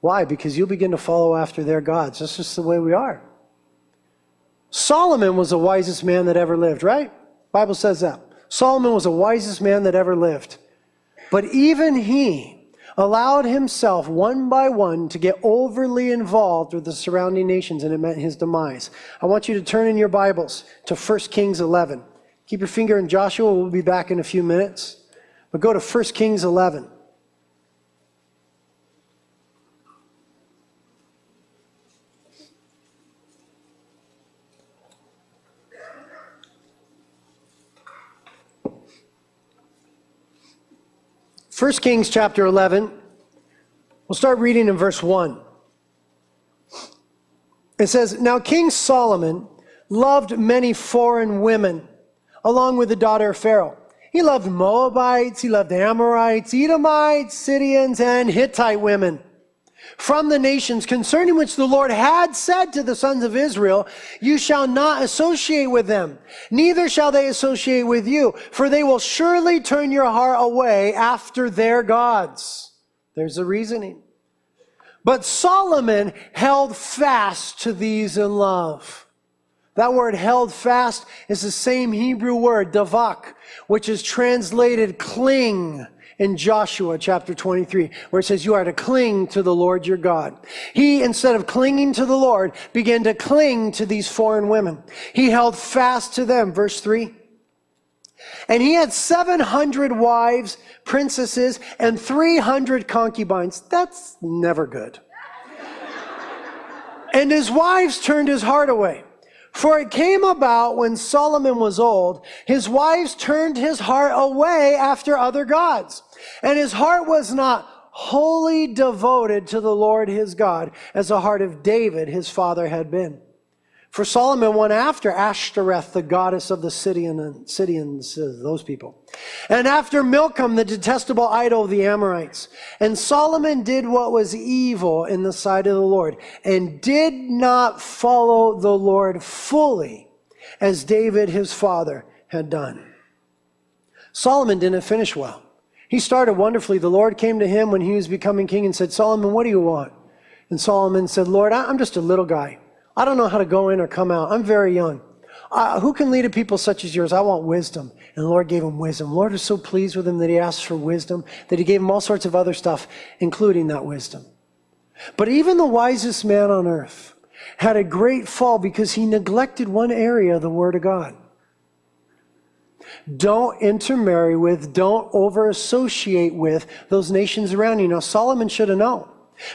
[0.00, 0.24] Why?
[0.24, 2.18] Because you'll begin to follow after their gods.
[2.18, 3.22] That's just the way we are.
[4.70, 7.12] Solomon was the wisest man that ever lived, right?
[7.52, 8.20] Bible says that.
[8.48, 10.58] Solomon was the wisest man that ever lived.
[11.30, 17.46] But even he allowed himself one by one to get overly involved with the surrounding
[17.46, 18.90] nations and it meant his demise.
[19.20, 22.02] I want you to turn in your Bibles to 1 Kings 11.
[22.46, 23.52] Keep your finger in Joshua.
[23.52, 24.96] We'll be back in a few minutes.
[25.50, 26.88] But go to 1 Kings 11.
[41.56, 42.90] 1 Kings chapter 11.
[44.08, 45.40] We'll start reading in verse 1.
[47.78, 49.46] It says, Now King Solomon
[49.88, 51.86] loved many foreign women,
[52.44, 53.76] along with the daughter of Pharaoh.
[54.12, 59.20] He loved Moabites, he loved Amorites, Edomites, Sidonians, and Hittite women
[59.96, 63.86] from the nations concerning which the Lord had said to the sons of Israel,
[64.20, 66.18] You shall not associate with them,
[66.50, 71.50] neither shall they associate with you, for they will surely turn your heart away after
[71.50, 72.72] their gods.
[73.14, 74.02] There's a reasoning.
[75.04, 79.06] But Solomon held fast to these in love.
[79.76, 83.34] That word held fast is the same Hebrew word, davak,
[83.66, 85.86] which is translated cling
[86.18, 89.96] in Joshua chapter 23, where it says, You are to cling to the Lord your
[89.96, 90.38] God.
[90.72, 94.82] He, instead of clinging to the Lord, began to cling to these foreign women.
[95.12, 96.52] He held fast to them.
[96.52, 97.12] Verse 3.
[98.48, 103.60] And he had 700 wives, princesses, and 300 concubines.
[103.60, 105.00] That's never good.
[107.12, 109.02] and his wives turned his heart away.
[109.54, 115.16] For it came about when Solomon was old, his wives turned his heart away after
[115.16, 116.02] other gods.
[116.42, 121.40] And his heart was not wholly devoted to the Lord his God as the heart
[121.40, 123.20] of David his father had been.
[123.94, 129.00] For Solomon went after Ashtoreth, the goddess of the Sidonians, Sidonians, uh, those people.
[129.48, 132.48] And after Milcom, the detestable idol of the Amorites.
[132.80, 137.80] And Solomon did what was evil in the sight of the Lord and did not
[137.80, 140.08] follow the Lord fully
[140.60, 142.94] as David his father had done.
[144.10, 145.40] Solomon didn't finish well.
[145.88, 146.78] He started wonderfully.
[146.78, 149.50] The Lord came to him when he was becoming king and said, Solomon, what do
[149.50, 149.92] you want?
[150.50, 152.58] And Solomon said, Lord, I'm just a little guy.
[152.96, 154.30] I don't know how to go in or come out.
[154.30, 155.00] I'm very young.
[155.50, 157.12] Uh, who can lead a people such as yours?
[157.12, 157.92] I want wisdom.
[158.14, 159.10] And the Lord gave him wisdom.
[159.10, 161.80] The Lord was so pleased with him that he asked for wisdom, that he gave
[161.80, 162.86] him all sorts of other stuff,
[163.18, 164.24] including that wisdom.
[165.16, 167.14] But even the wisest man on earth
[167.56, 171.16] had a great fall because he neglected one area of the Word of God.
[173.16, 177.88] Don't intermarry with, don't over associate with those nations around you.
[177.88, 179.08] Now, Solomon should have known.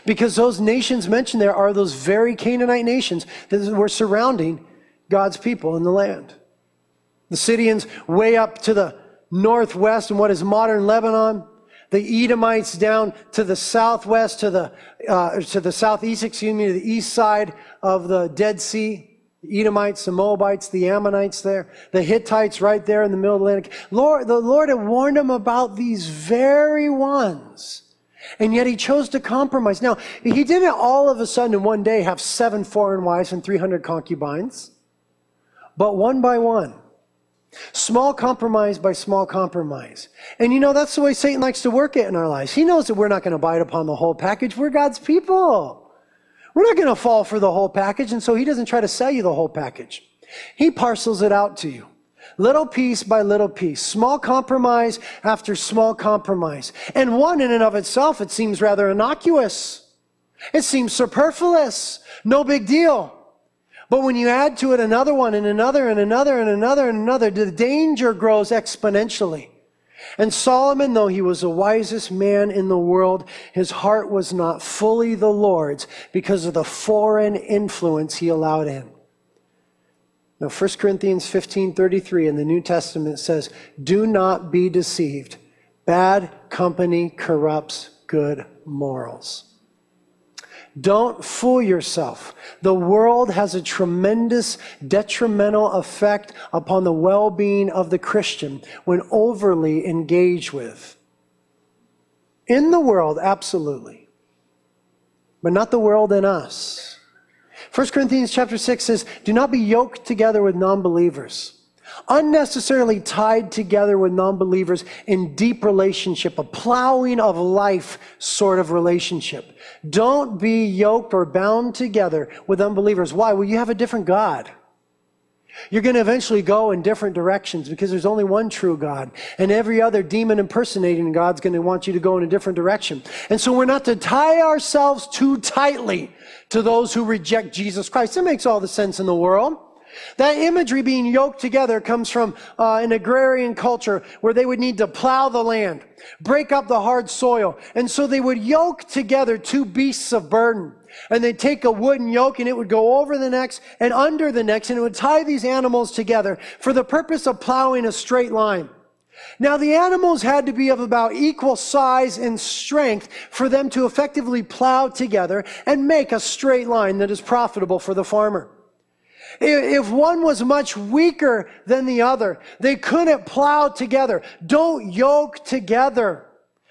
[0.06, 4.65] Because those nations mentioned there are those very Canaanite nations that were surrounding
[5.10, 6.34] God's people in the land.
[7.30, 8.96] The Sidonians way up to the
[9.32, 11.44] northwest in what is modern Lebanon.
[11.92, 14.72] the Edomites down to the southwest, to the,
[15.08, 19.06] uh, to the southeast, excuse me, to the east side of the Dead Sea.
[19.42, 23.72] The Edomites, the Moabites, the Ammonites there, the Hittites right there in the middle Atlantic.
[23.89, 27.84] Lord, the Lord had warned them about these very ones.
[28.38, 29.82] And yet he chose to compromise.
[29.82, 33.44] Now, he didn't all of a sudden in one day have seven foreign wives and
[33.44, 34.72] 300 concubines,
[35.78, 36.76] but one by one.
[37.72, 40.10] Small compromise by small compromise.
[40.38, 42.54] And you know, that's the way Satan likes to work it in our lives.
[42.54, 44.56] He knows that we're not going to bite upon the whole package.
[44.56, 45.92] We're God's people.
[46.54, 48.12] We're not going to fall for the whole package.
[48.12, 50.04] And so he doesn't try to sell you the whole package.
[50.56, 51.88] He parcels it out to you.
[52.38, 53.82] Little piece by little piece.
[53.82, 56.72] Small compromise after small compromise.
[56.96, 59.88] And one in and of itself, it seems rather innocuous.
[60.54, 62.00] It seems superfluous.
[62.24, 63.15] No big deal.
[63.89, 67.00] But when you add to it another one and another and another and another and
[67.00, 69.50] another, the danger grows exponentially.
[70.18, 74.62] And Solomon, though he was the wisest man in the world, his heart was not
[74.62, 78.89] fully the Lord's because of the foreign influence he allowed in.
[80.39, 83.49] Now, 1 Corinthians 15 33 in the New Testament says,
[83.82, 85.38] Do not be deceived.
[85.86, 89.45] Bad company corrupts good morals.
[90.80, 92.34] Don't fool yourself.
[92.62, 99.02] The world has a tremendous detrimental effect upon the well being of the Christian when
[99.12, 100.95] overly engaged with.
[102.47, 104.10] In the world, absolutely,
[105.43, 106.88] but not the world in us.
[107.74, 111.60] 1 Corinthians chapter 6 says, Do not be yoked together with non believers
[112.08, 119.58] unnecessarily tied together with non-believers in deep relationship, a plowing of life sort of relationship.
[119.90, 123.14] Don't be yoked or bound together with unbelievers.
[123.14, 123.34] Why?
[123.34, 124.52] Well, you have a different God.
[125.69, 129.12] You're going to eventually go in different directions because there's only one true God.
[129.38, 132.56] And every other demon impersonating God's going to want you to go in a different
[132.56, 133.04] direction.
[133.30, 136.12] And so we're not to tie ourselves too tightly
[136.50, 138.17] to those who reject Jesus Christ.
[138.17, 139.58] It makes all the sense in the world.
[140.17, 144.78] That imagery being yoked together comes from uh, an agrarian culture where they would need
[144.78, 145.82] to plow the land,
[146.22, 147.58] break up the hard soil.
[147.76, 150.74] And so they would yoke together two beasts of burden.
[151.10, 154.32] And they'd take a wooden yoke and it would go over the necks and under
[154.32, 157.91] the necks and it would tie these animals together for the purpose of plowing a
[157.91, 158.69] straight line.
[159.38, 163.86] Now the animals had to be of about equal size and strength for them to
[163.86, 168.49] effectively plow together and make a straight line that is profitable for the farmer.
[169.41, 174.21] If one was much weaker than the other, they couldn't plow together.
[174.45, 176.25] Don't yoke together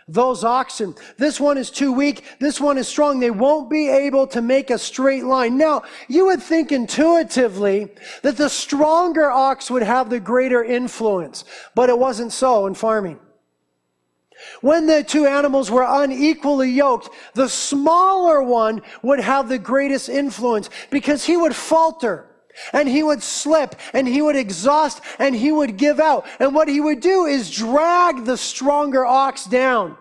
[0.08, 0.94] those oxen.
[1.18, 2.24] This one is too weak.
[2.40, 3.20] This one is strong.
[3.20, 5.58] They won't be able to make a straight line.
[5.58, 7.88] Now, you would think intuitively
[8.22, 11.44] that the stronger ox would have the greater influence,
[11.74, 13.20] but it wasn't so in farming.
[14.60, 20.70] When the two animals were unequally yoked, the smaller one would have the greatest influence
[20.90, 22.27] because he would falter
[22.72, 26.26] and he would slip and he would exhaust and he would give out.
[26.38, 29.96] And what he would do is drag the stronger ox down.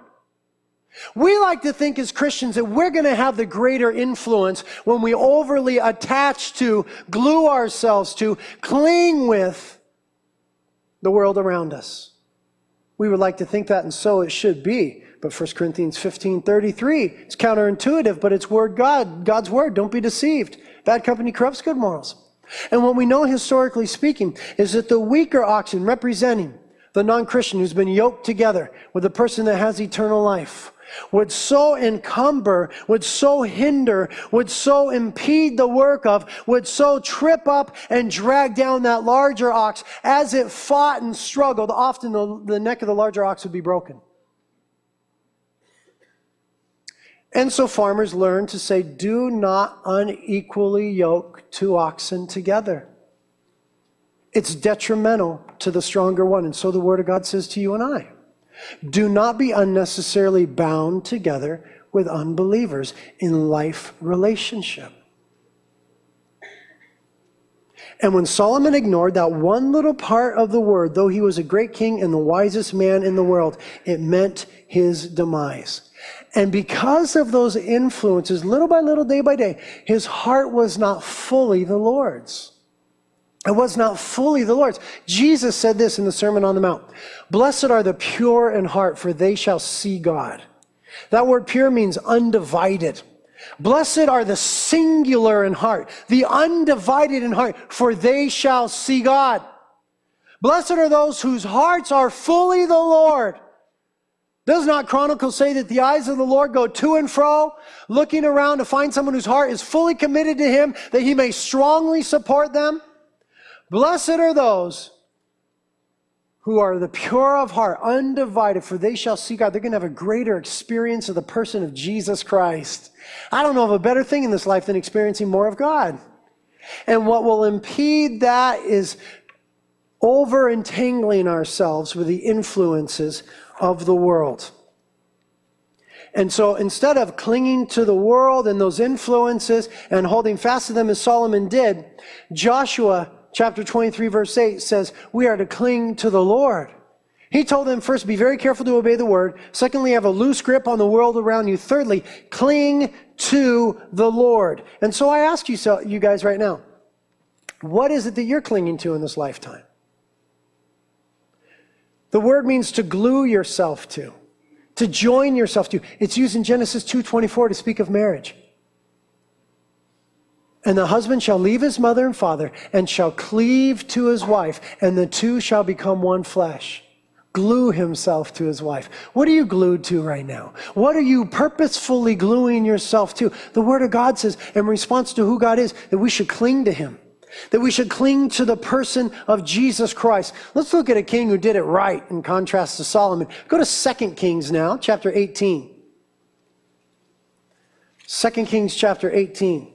[1.16, 5.02] We like to think as Christians that we're going to have the greater influence when
[5.02, 9.80] we overly attach to, glue ourselves to, cling with
[11.02, 12.12] the world around us.
[12.98, 15.04] We would like to think that, and so it should be.
[15.22, 19.74] But 1 Corinthians 15 33, it's counterintuitive, but it's word God, God's word.
[19.74, 20.58] Don't be deceived.
[20.86, 22.16] Bad company corrupts good morals.
[22.72, 26.58] And what we know historically speaking is that the weaker oxen representing
[26.94, 30.72] the non-Christian who's been yoked together with the person that has eternal life
[31.12, 37.48] would so encumber, would so hinder, would so impede the work of, would so trip
[37.48, 41.72] up and drag down that larger ox as it fought and struggled.
[41.72, 44.02] Often the, the neck of the larger ox would be broken.
[47.34, 52.88] And so farmers learn to say, do not unequally yoke two oxen together.
[54.34, 56.46] It's detrimental to the stronger one.
[56.46, 58.10] And so the Word of God says to you and I
[58.90, 64.92] do not be unnecessarily bound together with unbelievers in life relationship.
[68.00, 71.44] And when Solomon ignored that one little part of the word, though he was a
[71.44, 75.90] great king and the wisest man in the world, it meant his demise.
[76.36, 81.04] And because of those influences, little by little, day by day, his heart was not
[81.04, 82.52] fully the Lord's.
[83.48, 84.80] It was not fully the Lord's.
[85.06, 86.84] Jesus said this in the Sermon on the Mount
[87.32, 90.44] Blessed are the pure in heart, for they shall see God.
[91.12, 93.02] That word pure means undivided.
[93.60, 99.42] Blessed are the singular in heart, the undivided in heart, for they shall see God.
[100.42, 103.40] Blessed are those whose hearts are fully the Lord
[104.48, 107.52] Does not Chronicles say that the eyes of the Lord go to and fro,
[107.90, 111.32] looking around to find someone whose heart is fully committed to him, that he may
[111.32, 112.82] strongly support them?
[113.70, 114.92] Blessed are those
[116.40, 119.52] who are the pure of heart, undivided, for they shall see God.
[119.52, 122.92] They're going to have a greater experience of the person of Jesus Christ.
[123.34, 126.00] I don't know of a better thing in this life than experiencing more of God.
[126.88, 128.96] And what will impede that is
[130.02, 133.24] over entangling ourselves with the influences
[133.60, 134.52] of the world.
[136.14, 140.74] And so instead of clinging to the world and those influences and holding fast to
[140.74, 141.86] them as Solomon did,
[142.34, 146.72] Joshua chapter 23 verse 8 says, we are to cling to the Lord.
[147.30, 149.38] He told them first, be very careful to obey the word.
[149.52, 151.58] Secondly, have a loose grip on the world around you.
[151.58, 154.64] Thirdly, cling to the Lord.
[154.82, 156.62] And so I ask you, so, you guys right now,
[157.62, 159.64] what is it that you're clinging to in this lifetime?
[162.12, 164.14] The word means to glue yourself to,
[164.76, 165.82] to join yourself to.
[166.00, 168.36] It's used in Genesis 2:24 to speak of marriage.
[170.66, 174.60] And the husband shall leave his mother and father and shall cleave to his wife,
[174.82, 176.84] and the two shall become one flesh.
[177.34, 178.90] Glue himself to his wife.
[179.14, 180.54] What are you glued to right now?
[180.74, 183.32] What are you purposefully gluing yourself to?
[183.54, 186.66] The Word of God says, in response to who God is, that we should cling
[186.66, 186.98] to him
[187.52, 190.34] that we should cling to the person of Jesus Christ.
[190.54, 193.28] Let's look at a king who did it right in contrast to Solomon.
[193.48, 195.74] Go to 2 Kings now, chapter 18.
[198.08, 199.74] 2 Kings chapter 18.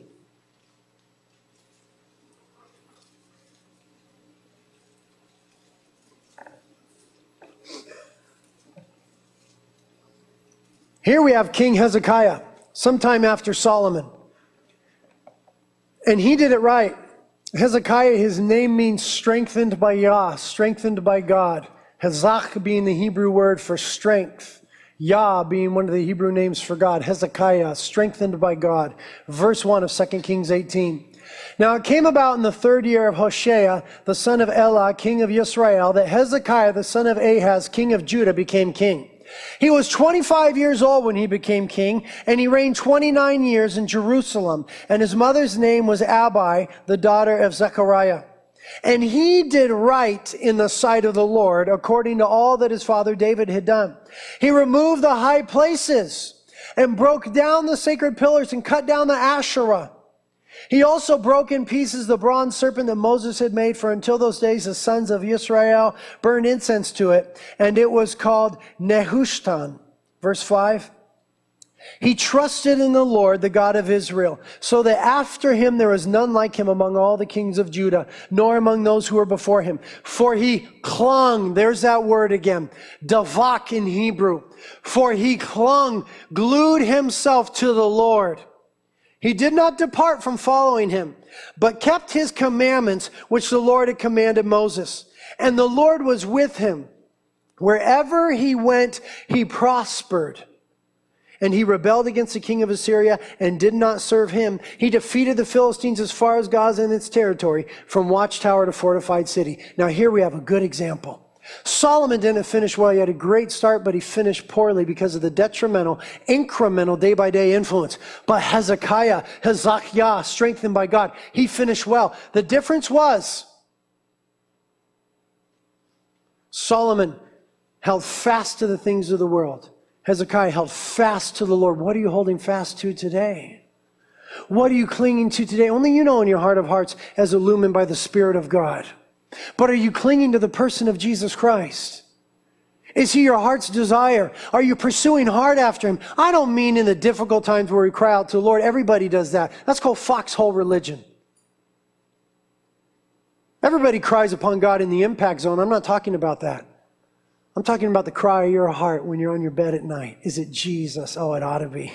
[11.05, 12.41] Here we have King Hezekiah,
[12.73, 14.07] sometime after Solomon.
[16.07, 16.97] And he did it right.
[17.55, 21.69] Hezekiah, his name means strengthened by Yah, strengthened by God.
[22.03, 24.65] Hezach being the Hebrew word for strength.
[24.97, 27.03] Yah being one of the Hebrew names for God.
[27.03, 28.95] Hezekiah, strengthened by God.
[29.29, 31.13] Verse 1 of 2 Kings 18.
[31.59, 35.21] Now it came about in the third year of Hoshea, the son of Elah, king
[35.21, 39.11] of Israel, that Hezekiah, the son of Ahaz, king of Judah, became king.
[39.61, 43.87] He was 25 years old when he became king, and he reigned 29 years in
[43.87, 44.67] Jerusalem.
[44.89, 48.25] And his mother's name was Abi, the daughter of Zechariah.
[48.85, 52.83] And he did right in the sight of the Lord, according to all that his
[52.83, 53.97] father David had done.
[54.41, 56.35] He removed the high places
[56.77, 59.91] and broke down the sacred pillars and cut down the Asherah.
[60.71, 64.39] He also broke in pieces the bronze serpent that Moses had made, for until those
[64.39, 69.79] days the sons of Israel burned incense to it, and it was called Nehushtan.
[70.21, 70.91] Verse 5.
[72.01, 76.07] He trusted in the Lord, the God of Israel, so that after him there was
[76.07, 79.63] none like him among all the kings of Judah, nor among those who were before
[79.63, 79.81] him.
[80.05, 82.71] For he clung, there's that word again,
[83.05, 84.43] davak in Hebrew.
[84.83, 88.41] For he clung, glued himself to the Lord.
[89.23, 91.15] He did not depart from following him,
[91.57, 95.05] but kept his commandments, which the Lord had commanded Moses.
[95.39, 96.89] And the Lord was with him.
[97.59, 100.45] Wherever he went, he prospered.
[101.41, 104.59] And he rebelled against the king of Assyria and did not serve him.
[104.77, 109.29] He defeated the Philistines as far as Gaza and its territory, from watchtower to fortified
[109.29, 109.61] city.
[109.77, 111.32] Now here we have a good example.
[111.65, 112.91] Solomon didn't finish well.
[112.91, 117.15] He had a great start, but he finished poorly because of the detrimental, incremental, day
[117.15, 117.99] by day influence.
[118.27, 122.17] But Hezekiah, Hezekiah, strengthened by God, he finished well.
[122.33, 123.47] The difference was
[126.51, 127.17] Solomon
[127.81, 129.71] held fast to the things of the world.
[130.05, 131.79] Hezekiah held fast to the Lord.
[131.79, 133.65] What are you holding fast to today?
[134.49, 135.69] What are you clinging to today?
[135.69, 138.87] Only you know in your heart of hearts as illumined by the Spirit of God.
[139.57, 142.03] But are you clinging to the person of Jesus Christ?
[142.95, 144.33] Is he your heart's desire?
[144.53, 145.99] Are you pursuing hard after him?
[146.19, 148.63] I don't mean in the difficult times where we cry out to the Lord.
[148.63, 149.53] Everybody does that.
[149.67, 151.03] That's called foxhole religion.
[153.63, 155.59] Everybody cries upon God in the impact zone.
[155.59, 156.67] I'm not talking about that.
[157.55, 160.19] I'm talking about the cry of your heart when you're on your bed at night.
[160.23, 161.17] Is it Jesus?
[161.17, 161.93] Oh, it ought to be.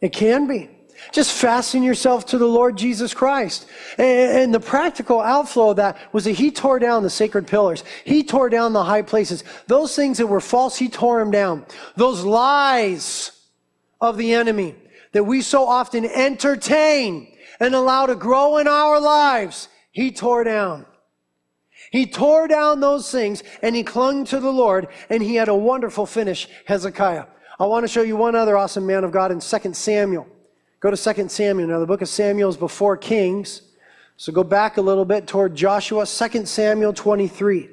[0.00, 0.68] It can be.
[1.12, 3.66] Just fasten yourself to the Lord Jesus Christ.
[3.98, 7.84] And, the practical outflow of that was that he tore down the sacred pillars.
[8.04, 9.44] He tore down the high places.
[9.66, 11.66] Those things that were false, he tore them down.
[11.96, 13.32] Those lies
[14.00, 14.74] of the enemy
[15.12, 17.28] that we so often entertain
[17.58, 20.86] and allow to grow in our lives, he tore down.
[21.90, 25.54] He tore down those things and he clung to the Lord and he had a
[25.54, 27.26] wonderful finish, Hezekiah.
[27.58, 30.26] I want to show you one other awesome man of God in 2 Samuel.
[30.80, 31.68] Go to 2 Samuel.
[31.68, 33.62] Now, the book of Samuel is before Kings.
[34.16, 37.68] So go back a little bit toward Joshua, 2 Samuel 23.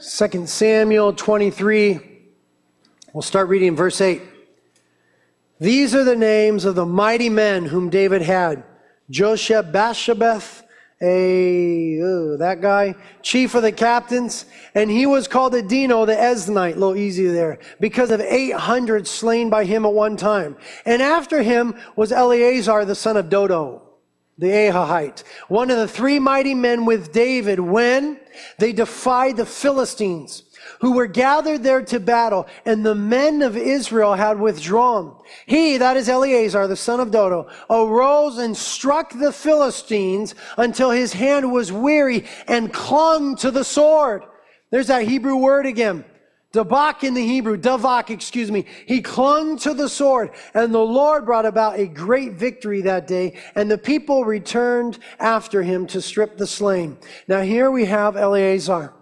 [0.00, 2.00] Second Samuel 23.
[3.12, 4.35] We'll start reading verse 8.
[5.58, 8.62] These are the names of the mighty men whom David had.
[9.10, 10.62] Josheb Basshebeth,
[11.00, 11.96] a
[12.38, 16.96] that guy, chief of the captains, and he was called Adino the Eznite, a little
[16.96, 20.56] easy there, because of 800 slain by him at one time.
[20.84, 23.82] And after him was Eleazar the son of Dodo,
[24.38, 28.20] the Ahohite, one of the three mighty men with David when
[28.58, 30.42] they defied the Philistines
[30.80, 35.16] who were gathered there to battle, and the men of Israel had withdrawn.
[35.46, 41.12] He, that is Eleazar, the son of Dodo, arose and struck the Philistines until his
[41.12, 44.22] hand was weary and clung to the sword.
[44.70, 46.04] There's that Hebrew word again.
[46.52, 48.64] Dabak in the Hebrew, Davak, excuse me.
[48.86, 53.38] He clung to the sword, and the Lord brought about a great victory that day,
[53.54, 56.96] and the people returned after him to strip the slain.
[57.28, 58.94] Now here we have Eleazar.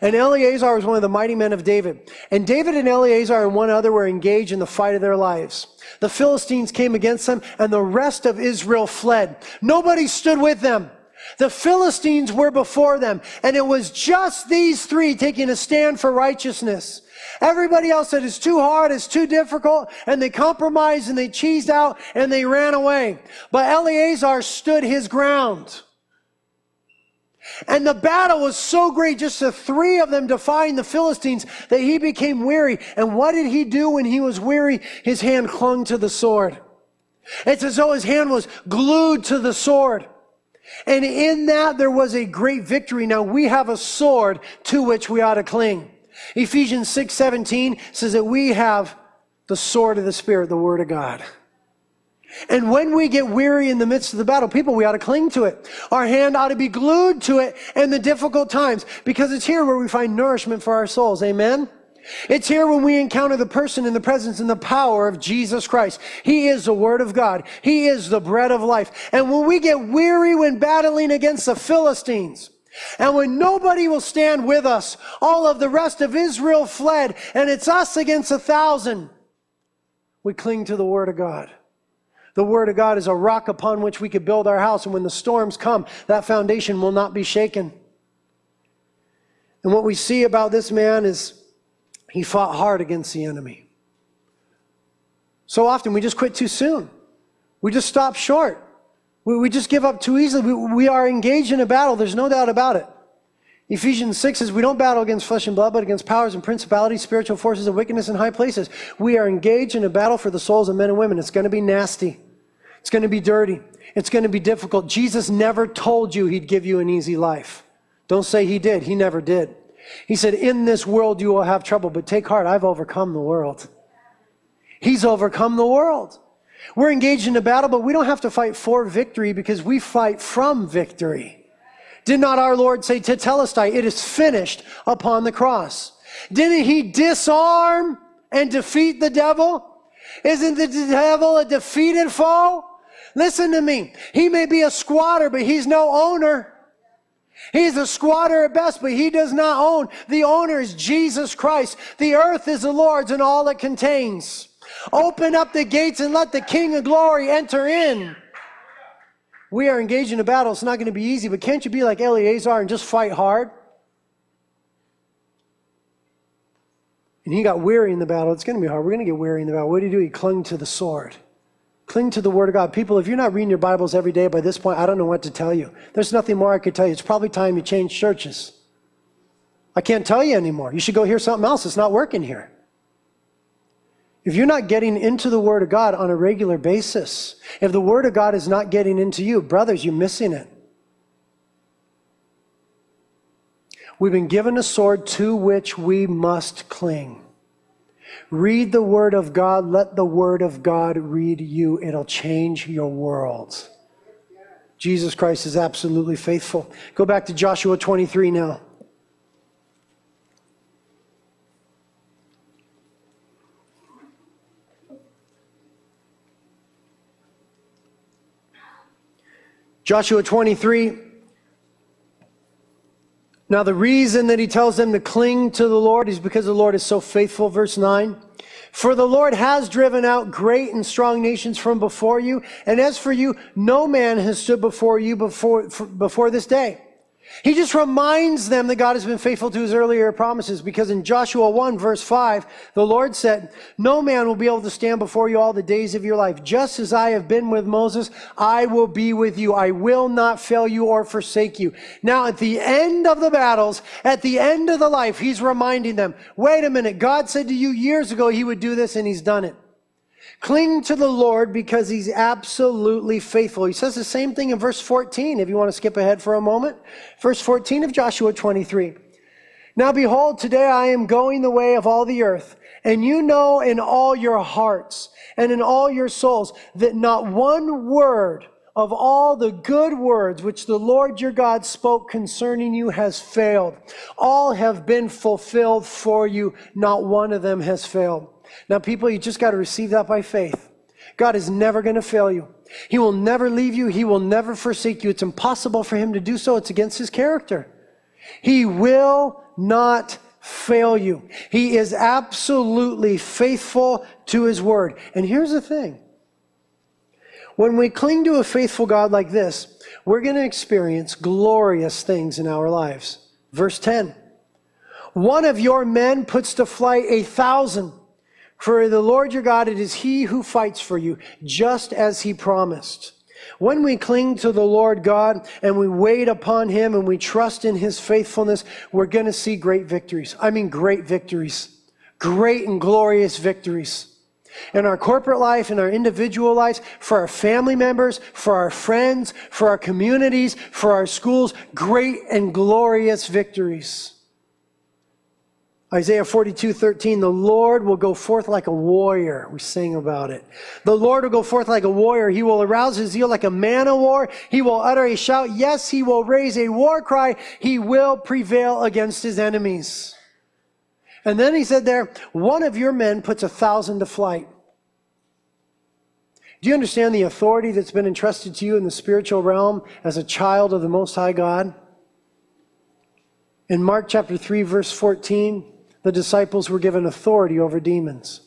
[0.00, 2.10] And Eleazar was one of the mighty men of David.
[2.30, 5.66] And David and Eleazar and one other were engaged in the fight of their lives.
[6.00, 9.36] The Philistines came against them and the rest of Israel fled.
[9.60, 10.90] Nobody stood with them.
[11.38, 13.20] The Philistines were before them.
[13.42, 17.02] And it was just these three taking a stand for righteousness.
[17.40, 21.68] Everybody else said it's too hard, it's too difficult, and they compromised and they cheesed
[21.68, 23.18] out and they ran away.
[23.50, 25.82] But Eleazar stood his ground.
[27.66, 31.80] And the battle was so great, just the three of them defying the Philistines, that
[31.80, 32.78] he became weary.
[32.96, 34.80] And what did he do when he was weary?
[35.04, 36.58] His hand clung to the sword.
[37.46, 40.06] It's as though his hand was glued to the sword.
[40.86, 43.06] And in that there was a great victory.
[43.06, 45.90] Now we have a sword to which we ought to cling.
[46.34, 48.96] Ephesians 6, 17 says that we have
[49.46, 51.24] the sword of the Spirit, the Word of God.
[52.48, 54.98] And when we get weary in the midst of the battle, people, we ought to
[54.98, 55.68] cling to it.
[55.90, 59.64] Our hand ought to be glued to it in the difficult times because it's here
[59.64, 61.22] where we find nourishment for our souls.
[61.22, 61.68] Amen?
[62.28, 65.66] It's here when we encounter the person and the presence and the power of Jesus
[65.66, 66.00] Christ.
[66.22, 67.44] He is the Word of God.
[67.62, 69.10] He is the bread of life.
[69.12, 72.50] And when we get weary when battling against the Philistines,
[72.98, 77.50] and when nobody will stand with us, all of the rest of Israel fled, and
[77.50, 79.10] it's us against a thousand,
[80.22, 81.50] we cling to the Word of God.
[82.40, 84.94] The Word of God is a rock upon which we could build our house, and
[84.94, 87.70] when the storms come, that foundation will not be shaken.
[89.62, 91.34] And what we see about this man is
[92.10, 93.68] he fought hard against the enemy.
[95.44, 96.88] So often we just quit too soon.
[97.60, 98.66] We just stop short.
[99.26, 100.54] We, we just give up too easily.
[100.54, 101.94] We, we are engaged in a battle.
[101.94, 102.86] There's no doubt about it.
[103.68, 107.02] Ephesians 6 says, We don't battle against flesh and blood, but against powers and principalities,
[107.02, 108.70] spiritual forces of wickedness in high places.
[108.98, 111.18] We are engaged in a battle for the souls of men and women.
[111.18, 112.18] It's going to be nasty.
[112.80, 113.60] It's going to be dirty.
[113.94, 114.86] It's going to be difficult.
[114.86, 117.64] Jesus never told you he'd give you an easy life.
[118.08, 118.84] Don't say he did.
[118.84, 119.54] He never did.
[120.06, 122.46] He said, In this world you will have trouble, but take heart.
[122.46, 123.68] I've overcome the world.
[124.80, 126.18] He's overcome the world.
[126.76, 129.78] We're engaged in a battle, but we don't have to fight for victory because we
[129.78, 131.44] fight from victory.
[132.04, 135.92] Did not our Lord say Tetelestai, it is finished upon the cross?
[136.32, 137.98] Didn't he disarm
[138.32, 139.66] and defeat the devil?
[140.24, 142.64] Isn't the devil a defeated foe?
[143.14, 143.92] Listen to me.
[144.12, 146.52] He may be a squatter, but he's no owner.
[147.52, 149.88] He's a squatter at best, but he does not own.
[150.08, 151.76] The owner is Jesus Christ.
[151.98, 154.48] The earth is the Lord's and all it contains.
[154.92, 158.14] Open up the gates and let the King of glory enter in.
[159.50, 160.52] We are engaged in a battle.
[160.52, 163.10] It's not going to be easy, but can't you be like Eleazar and just fight
[163.10, 163.50] hard?
[167.24, 168.32] And he got weary in the battle.
[168.32, 168.84] It's going to be hard.
[168.84, 169.68] We're going to get weary in the battle.
[169.68, 169.98] What did he do?
[169.98, 171.16] He clung to the sword.
[171.90, 172.72] Cling to the Word of God.
[172.72, 175.06] People, if you're not reading your Bibles every day by this point, I don't know
[175.06, 175.72] what to tell you.
[175.92, 176.92] There's nothing more I could tell you.
[176.92, 178.52] It's probably time you change churches.
[179.74, 180.72] I can't tell you anymore.
[180.72, 181.66] You should go hear something else.
[181.66, 182.48] It's not working here.
[184.24, 187.80] If you're not getting into the Word of God on a regular basis, if the
[187.80, 190.46] Word of God is not getting into you, brothers, you're missing it.
[193.98, 197.20] We've been given a sword to which we must cling.
[198.30, 199.66] Read the Word of God.
[199.66, 201.80] Let the Word of God read you.
[201.82, 203.68] It'll change your world.
[204.78, 206.70] Jesus Christ is absolutely faithful.
[206.94, 208.60] Go back to Joshua 23 now.
[219.84, 221.09] Joshua 23.
[223.50, 226.54] Now, the reason that he tells them to cling to the Lord is because the
[226.54, 227.48] Lord is so faithful.
[227.48, 228.16] Verse 9.
[228.70, 232.42] For the Lord has driven out great and strong nations from before you.
[232.64, 236.80] And as for you, no man has stood before you before, before this day.
[237.42, 241.04] He just reminds them that God has been faithful to his earlier promises because in
[241.04, 245.28] Joshua 1 verse 5, the Lord said, No man will be able to stand before
[245.28, 246.42] you all the days of your life.
[246.42, 249.54] Just as I have been with Moses, I will be with you.
[249.54, 251.72] I will not fail you or forsake you.
[252.02, 255.96] Now at the end of the battles, at the end of the life, he's reminding
[255.96, 259.06] them, wait a minute, God said to you years ago he would do this and
[259.06, 259.54] he's done it.
[260.40, 263.66] Cling to the Lord because he's absolutely faithful.
[263.66, 266.34] He says the same thing in verse 14, if you want to skip ahead for
[266.34, 266.78] a moment.
[267.20, 268.94] Verse 14 of Joshua 23.
[269.76, 273.60] Now behold, today I am going the way of all the earth, and you know
[273.60, 279.36] in all your hearts and in all your souls that not one word of all
[279.36, 283.76] the good words which the Lord your God spoke concerning you has failed.
[284.16, 286.54] All have been fulfilled for you.
[286.74, 288.28] Not one of them has failed.
[288.68, 290.68] Now, people, you just got to receive that by faith.
[291.16, 292.48] God is never going to fail you.
[292.88, 293.88] He will never leave you.
[293.88, 295.10] He will never forsake you.
[295.10, 296.56] It's impossible for him to do so.
[296.56, 297.68] It's against his character.
[298.42, 301.28] He will not fail you.
[301.50, 304.98] He is absolutely faithful to his word.
[305.14, 306.00] And here's the thing.
[307.56, 312.38] When we cling to a faithful God like this, we're going to experience glorious things
[312.38, 313.18] in our lives.
[313.52, 314.14] Verse 10.
[315.12, 317.92] One of your men puts to flight a thousand
[318.60, 322.34] for the Lord your God, it is he who fights for you, just as he
[322.34, 323.12] promised.
[323.58, 327.64] When we cling to the Lord God and we wait upon him and we trust
[327.64, 330.36] in his faithfulness, we're going to see great victories.
[330.38, 331.74] I mean, great victories.
[332.18, 334.14] Great and glorious victories.
[334.74, 339.32] In our corporate life, in our individual lives, for our family members, for our friends,
[339.50, 344.19] for our communities, for our schools, great and glorious victories.
[345.92, 349.48] Isaiah 42, 13, the Lord will go forth like a warrior.
[349.50, 350.44] We sing about it.
[350.84, 352.30] The Lord will go forth like a warrior.
[352.30, 354.28] He will arouse his zeal like a man of war.
[354.50, 355.50] He will utter a shout.
[355.50, 357.34] Yes, he will raise a war cry.
[357.58, 360.14] He will prevail against his enemies.
[361.24, 364.48] And then he said there, one of your men puts a thousand to flight.
[366.62, 370.16] Do you understand the authority that's been entrusted to you in the spiritual realm as
[370.16, 371.74] a child of the Most High God?
[373.68, 375.64] In Mark chapter 3, verse 14,
[376.02, 378.40] the disciples were given authority over demons.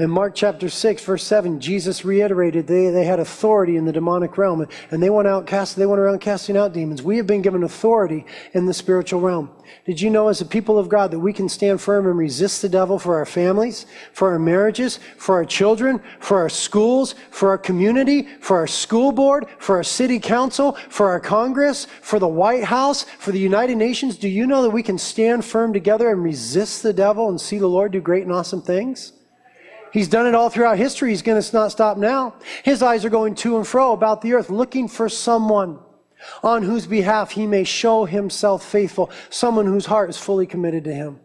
[0.00, 4.38] In Mark chapter 6, verse 7, Jesus reiterated they, they had authority in the demonic
[4.38, 7.02] realm and they went out cast, they went around casting out demons.
[7.02, 9.50] We have been given authority in the spiritual realm.
[9.86, 12.62] Did you know as a people of God that we can stand firm and resist
[12.62, 17.48] the devil for our families, for our marriages, for our children, for our schools, for
[17.48, 22.28] our community, for our school board, for our city council, for our Congress, for the
[22.28, 24.16] White House, for the United Nations?
[24.16, 27.58] Do you know that we can stand firm together and resist the devil and see
[27.58, 29.12] the Lord do great and awesome things?
[29.92, 31.10] He's done it all throughout history.
[31.10, 32.34] He's going to not stop now.
[32.62, 35.78] His eyes are going to and fro about the earth, looking for someone
[36.42, 40.94] on whose behalf he may show himself faithful, someone whose heart is fully committed to
[40.94, 41.20] him.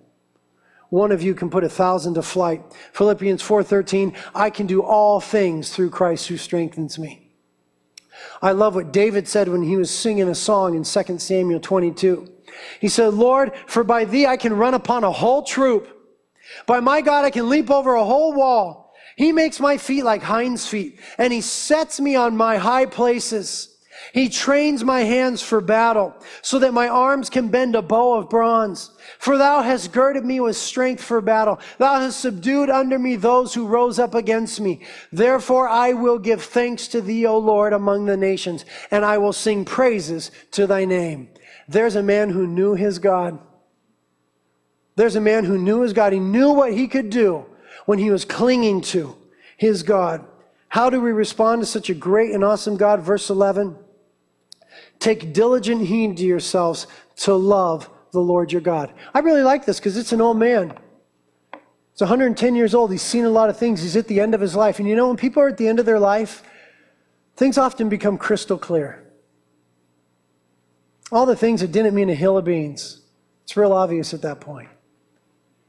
[0.90, 2.62] One of you can put a thousand to flight.
[2.94, 7.32] Philippians 4:13, I can do all things through Christ who strengthens me.
[8.42, 12.30] I love what David said when he was singing a song in 2 Samuel 22.
[12.80, 15.93] He said, Lord, for by thee I can run upon a whole troop
[16.66, 18.94] by my God, I can leap over a whole wall.
[19.16, 23.70] He makes my feet like hinds feet, and he sets me on my high places.
[24.12, 28.30] He trains my hands for battle, so that my arms can bend a bow of
[28.30, 28.92] bronze.
[29.20, 31.60] For thou hast girded me with strength for battle.
[31.78, 34.82] Thou hast subdued under me those who rose up against me.
[35.12, 39.34] Therefore I will give thanks to thee, O Lord, among the nations, and I will
[39.34, 41.30] sing praises to thy name.
[41.68, 43.40] There's a man who knew his God.
[44.96, 46.14] There's a man who knew his God.
[46.14, 47.46] He knew what he could do
[47.86, 49.16] when he was clinging to
[49.58, 50.26] his God.
[50.70, 53.02] How do we respond to such a great and awesome God?
[53.02, 53.78] Verse 11
[55.00, 56.88] Take diligent heed to yourselves
[57.18, 58.94] to love the Lord your God.
[59.14, 60.78] I really like this because it's an old man.
[61.52, 62.92] He's 110 years old.
[62.92, 63.84] He's seen a lot of things.
[63.84, 64.80] He's at the end of his life.
[64.80, 66.42] And you know, when people are at the end of their life,
[67.36, 69.04] things often become crystal clear.
[71.12, 73.02] All the things that didn't mean a hill of beans.
[73.44, 74.70] It's real obvious at that point.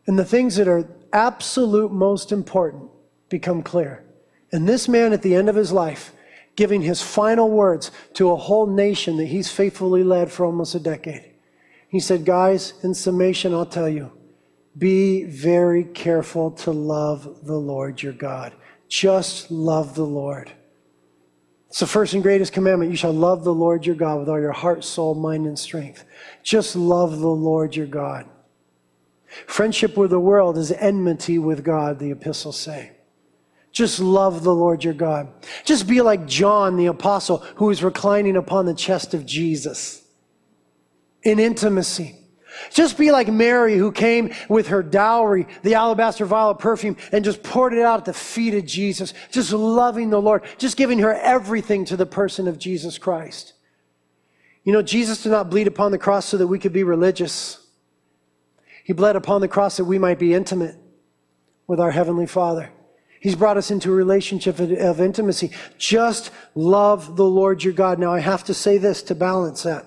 [0.07, 2.90] And the things that are absolute most important
[3.28, 4.05] become clear.
[4.52, 6.12] And this man at the end of his life,
[6.57, 10.80] giving his final words to a whole nation that he's faithfully led for almost a
[10.80, 11.32] decade,
[11.88, 14.12] he said, Guys, in summation, I'll tell you,
[14.76, 18.52] be very careful to love the Lord your God.
[18.88, 20.52] Just love the Lord.
[21.68, 22.90] It's the first and greatest commandment.
[22.90, 26.05] You shall love the Lord your God with all your heart, soul, mind, and strength.
[26.44, 28.26] Just love the Lord your God.
[29.47, 32.93] Friendship with the world is enmity with God, the epistles say.
[33.72, 35.28] Just love the Lord your God.
[35.64, 40.03] Just be like John the apostle who is reclining upon the chest of Jesus.
[41.24, 42.16] in intimacy.
[42.70, 47.24] Just be like Mary who came with her dowry, the alabaster vial of perfume, and
[47.24, 51.01] just poured it out at the feet of Jesus, just loving the Lord, just giving
[51.01, 53.55] her everything to the person of Jesus Christ.
[54.62, 57.63] You know, Jesus did not bleed upon the cross so that we could be religious.
[58.85, 60.76] He bled upon the cross that we might be intimate
[61.66, 62.70] with our Heavenly Father.
[63.18, 65.51] He's brought us into a relationship of intimacy.
[65.78, 67.99] Just love the Lord your God.
[67.99, 69.87] Now, I have to say this to balance that.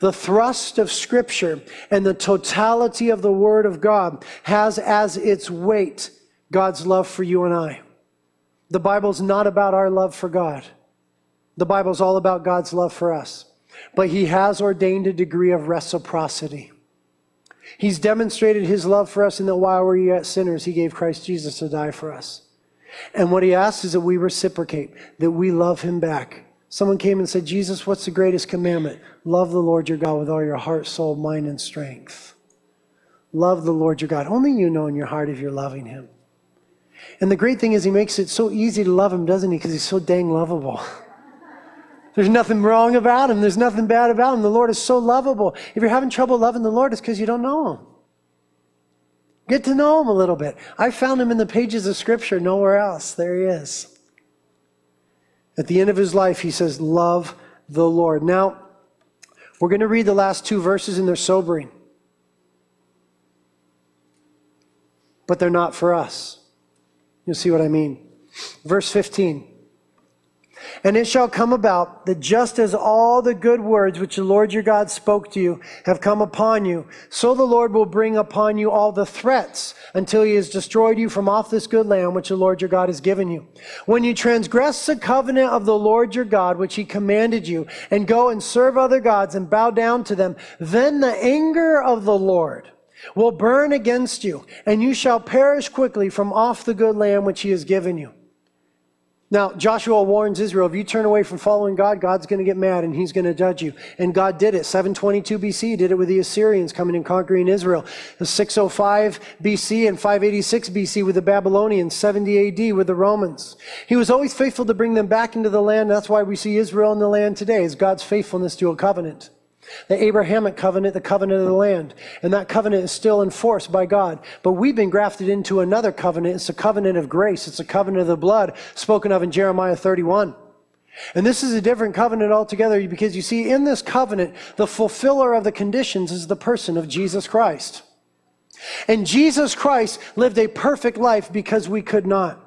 [0.00, 5.50] The thrust of Scripture and the totality of the Word of God has as its
[5.50, 6.10] weight
[6.52, 7.80] God's love for you and I.
[8.68, 10.62] The Bible's not about our love for God.
[11.56, 13.46] The Bible's all about God's love for us.
[13.94, 16.72] But He has ordained a degree of reciprocity.
[17.78, 20.94] He's demonstrated his love for us in that while we were yet sinners, he gave
[20.94, 22.42] Christ Jesus to die for us.
[23.14, 26.44] And what he asks is that we reciprocate, that we love him back.
[26.68, 29.00] Someone came and said, Jesus, what's the greatest commandment?
[29.24, 32.34] Love the Lord your God with all your heart, soul, mind, and strength.
[33.32, 34.26] Love the Lord your God.
[34.26, 36.08] Only you know in your heart if you're loving him.
[37.20, 39.58] And the great thing is, he makes it so easy to love him, doesn't he?
[39.58, 40.80] Because he's so dang lovable.
[42.16, 43.42] There's nothing wrong about him.
[43.42, 44.42] There's nothing bad about him.
[44.42, 45.54] The Lord is so lovable.
[45.74, 47.78] If you're having trouble loving the Lord, it's because you don't know him.
[49.48, 50.56] Get to know him a little bit.
[50.78, 53.12] I found him in the pages of Scripture, nowhere else.
[53.12, 53.98] There he is.
[55.58, 57.34] At the end of his life, he says, Love
[57.68, 58.22] the Lord.
[58.22, 58.62] Now,
[59.60, 61.70] we're going to read the last two verses, and they're sobering.
[65.26, 66.38] But they're not for us.
[67.26, 68.08] You'll see what I mean.
[68.64, 69.55] Verse 15.
[70.82, 74.52] And it shall come about that just as all the good words which the Lord
[74.52, 78.56] your God spoke to you have come upon you, so the Lord will bring upon
[78.58, 82.28] you all the threats until he has destroyed you from off this good land which
[82.28, 83.46] the Lord your God has given you.
[83.84, 88.06] When you transgress the covenant of the Lord your God which he commanded you, and
[88.06, 92.18] go and serve other gods and bow down to them, then the anger of the
[92.18, 92.70] Lord
[93.14, 97.42] will burn against you, and you shall perish quickly from off the good land which
[97.42, 98.12] he has given you.
[99.28, 102.56] Now, Joshua warns Israel, if you turn away from following God, God's going to get
[102.56, 103.72] mad and he's going to judge you.
[103.98, 104.64] And God did it.
[104.64, 107.84] 722 BC did it with the Assyrians coming and conquering Israel.
[108.22, 113.56] 605 BC and 586 BC with the Babylonians, 70 AD with the Romans.
[113.88, 115.90] He was always faithful to bring them back into the land.
[115.90, 119.30] That's why we see Israel in the land today, is God's faithfulness to a covenant.
[119.88, 121.94] The Abrahamic covenant, the covenant of the land.
[122.22, 124.20] And that covenant is still enforced by God.
[124.42, 126.36] But we've been grafted into another covenant.
[126.36, 127.48] It's a covenant of grace.
[127.48, 130.34] It's a covenant of the blood spoken of in Jeremiah 31.
[131.14, 135.34] And this is a different covenant altogether because you see, in this covenant, the fulfiller
[135.34, 137.82] of the conditions is the person of Jesus Christ.
[138.88, 142.45] And Jesus Christ lived a perfect life because we could not.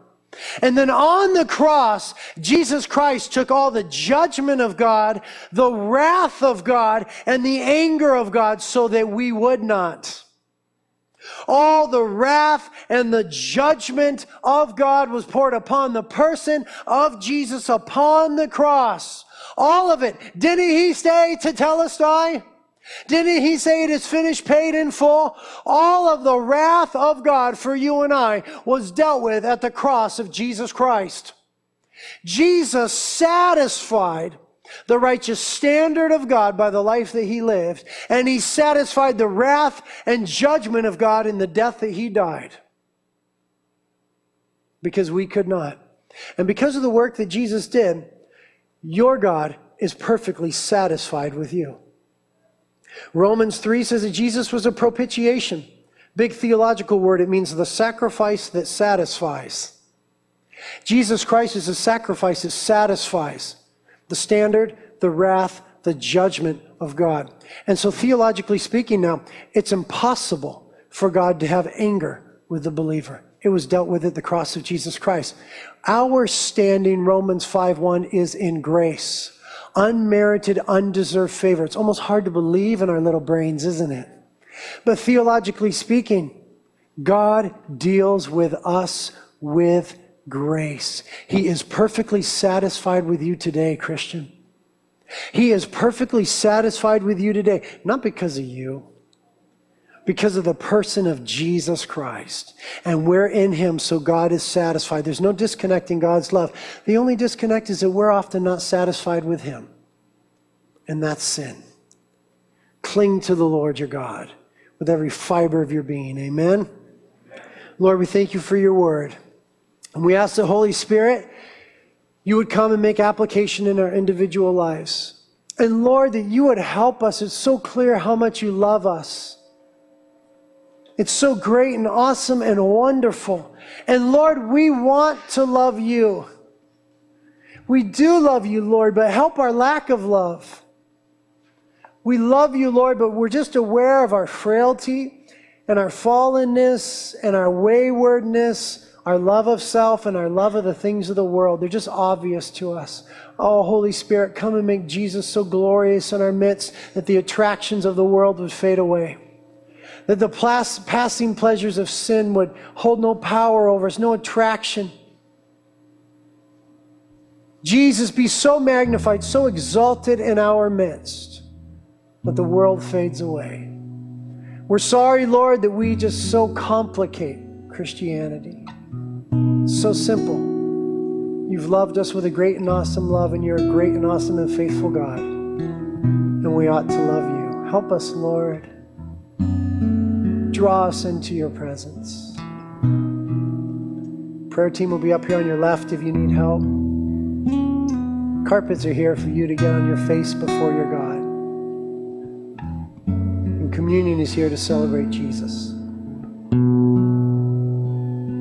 [0.62, 5.22] And then on the cross, Jesus Christ took all the judgment of God,
[5.52, 10.24] the wrath of God, and the anger of God so that we would not.
[11.48, 17.70] All the wrath and the judgment of God was poured upon the person of Jesus
[17.70, 19.26] upon the cross.
[19.58, 20.16] All of it.
[20.38, 22.44] Didn't he stay to tell us why?
[23.08, 25.36] Didn't he say it is finished, paid in full?
[25.66, 29.72] All of the wrath of God for you and I was dealt with at the
[29.72, 31.34] cross of Jesus Christ.
[32.26, 34.38] Jesus satisfied
[34.88, 39.28] the righteous standard of God by the life that he lived, and he satisfied the
[39.28, 42.52] wrath and judgment of God in the death that he died.
[44.82, 45.78] Because we could not.
[46.38, 48.06] And because of the work that Jesus did,
[48.82, 51.78] your God is perfectly satisfied with you.
[53.14, 55.66] Romans 3 says that Jesus was a propitiation.
[56.16, 57.22] Big theological word.
[57.22, 59.78] It means the sacrifice that satisfies.
[60.84, 63.56] Jesus Christ is a sacrifice that satisfies
[64.10, 67.34] the standard, the wrath, the judgment of God.
[67.68, 69.22] And so, theologically speaking, now,
[69.54, 73.24] it's impossible for God to have anger with the believer.
[73.42, 75.36] It was dealt with at the cross of Jesus Christ.
[75.88, 79.39] Our standing, Romans 5 1, is in grace
[79.80, 81.64] unmerited, undeserved favor.
[81.64, 84.08] It's almost hard to believe in our little brains, isn't it?
[84.84, 86.36] But theologically speaking,
[87.02, 91.04] God deals with us with grace.
[91.28, 94.32] He is perfectly satisfied with you today, Christian.
[95.32, 98.86] He is perfectly satisfied with you today, not because of you,
[100.06, 102.54] because of the person of Jesus Christ.
[102.84, 105.06] And we're in him, so God is satisfied.
[105.06, 106.52] There's no disconnecting God's love.
[106.86, 109.70] The only disconnect is that we're often not satisfied with him.
[110.88, 111.64] And that's sin.
[112.82, 114.32] Cling to the Lord your God
[114.80, 116.18] with every fiber of your being.
[116.18, 116.70] Amen.
[117.78, 119.16] Lord, we thank you for your word.
[119.94, 121.28] And we ask the Holy Spirit,
[122.24, 125.22] you would come and make application in our individual lives.
[125.58, 127.22] And Lord, that you would help us.
[127.22, 129.38] It's so clear how much you love us.
[131.00, 133.56] It's so great and awesome and wonderful.
[133.88, 136.28] And Lord, we want to love you.
[137.68, 140.62] We do love you, Lord, but help our lack of love.
[142.04, 145.26] We love you, Lord, but we're just aware of our frailty
[145.68, 150.74] and our fallenness and our waywardness our love of self and our love of the
[150.74, 153.04] things of the world, they're just obvious to us.
[153.40, 157.86] Oh, Holy Spirit, come and make Jesus so glorious in our midst that the attractions
[157.86, 159.18] of the world would fade away.
[160.10, 160.28] That the
[160.88, 164.92] passing pleasures of sin would hold no power over us, no attraction.
[167.64, 171.44] Jesus be so magnified, so exalted in our midst
[172.24, 173.72] that the world fades away.
[174.68, 177.38] We're sorry, Lord, that we just so complicate
[177.70, 178.66] Christianity.
[179.68, 180.40] So simple.
[181.52, 184.40] You've loved us with a great and awesome love, and you're a great and awesome
[184.40, 185.20] and faithful God.
[185.20, 187.70] And we ought to love you.
[187.70, 188.68] Help us, Lord.
[190.60, 192.36] Draw us into your presence.
[194.54, 196.60] Prayer team will be up here on your left if you need help.
[198.46, 201.16] Carpets are here for you to get on your face before your God.
[203.08, 205.76] And communion is here to celebrate Jesus.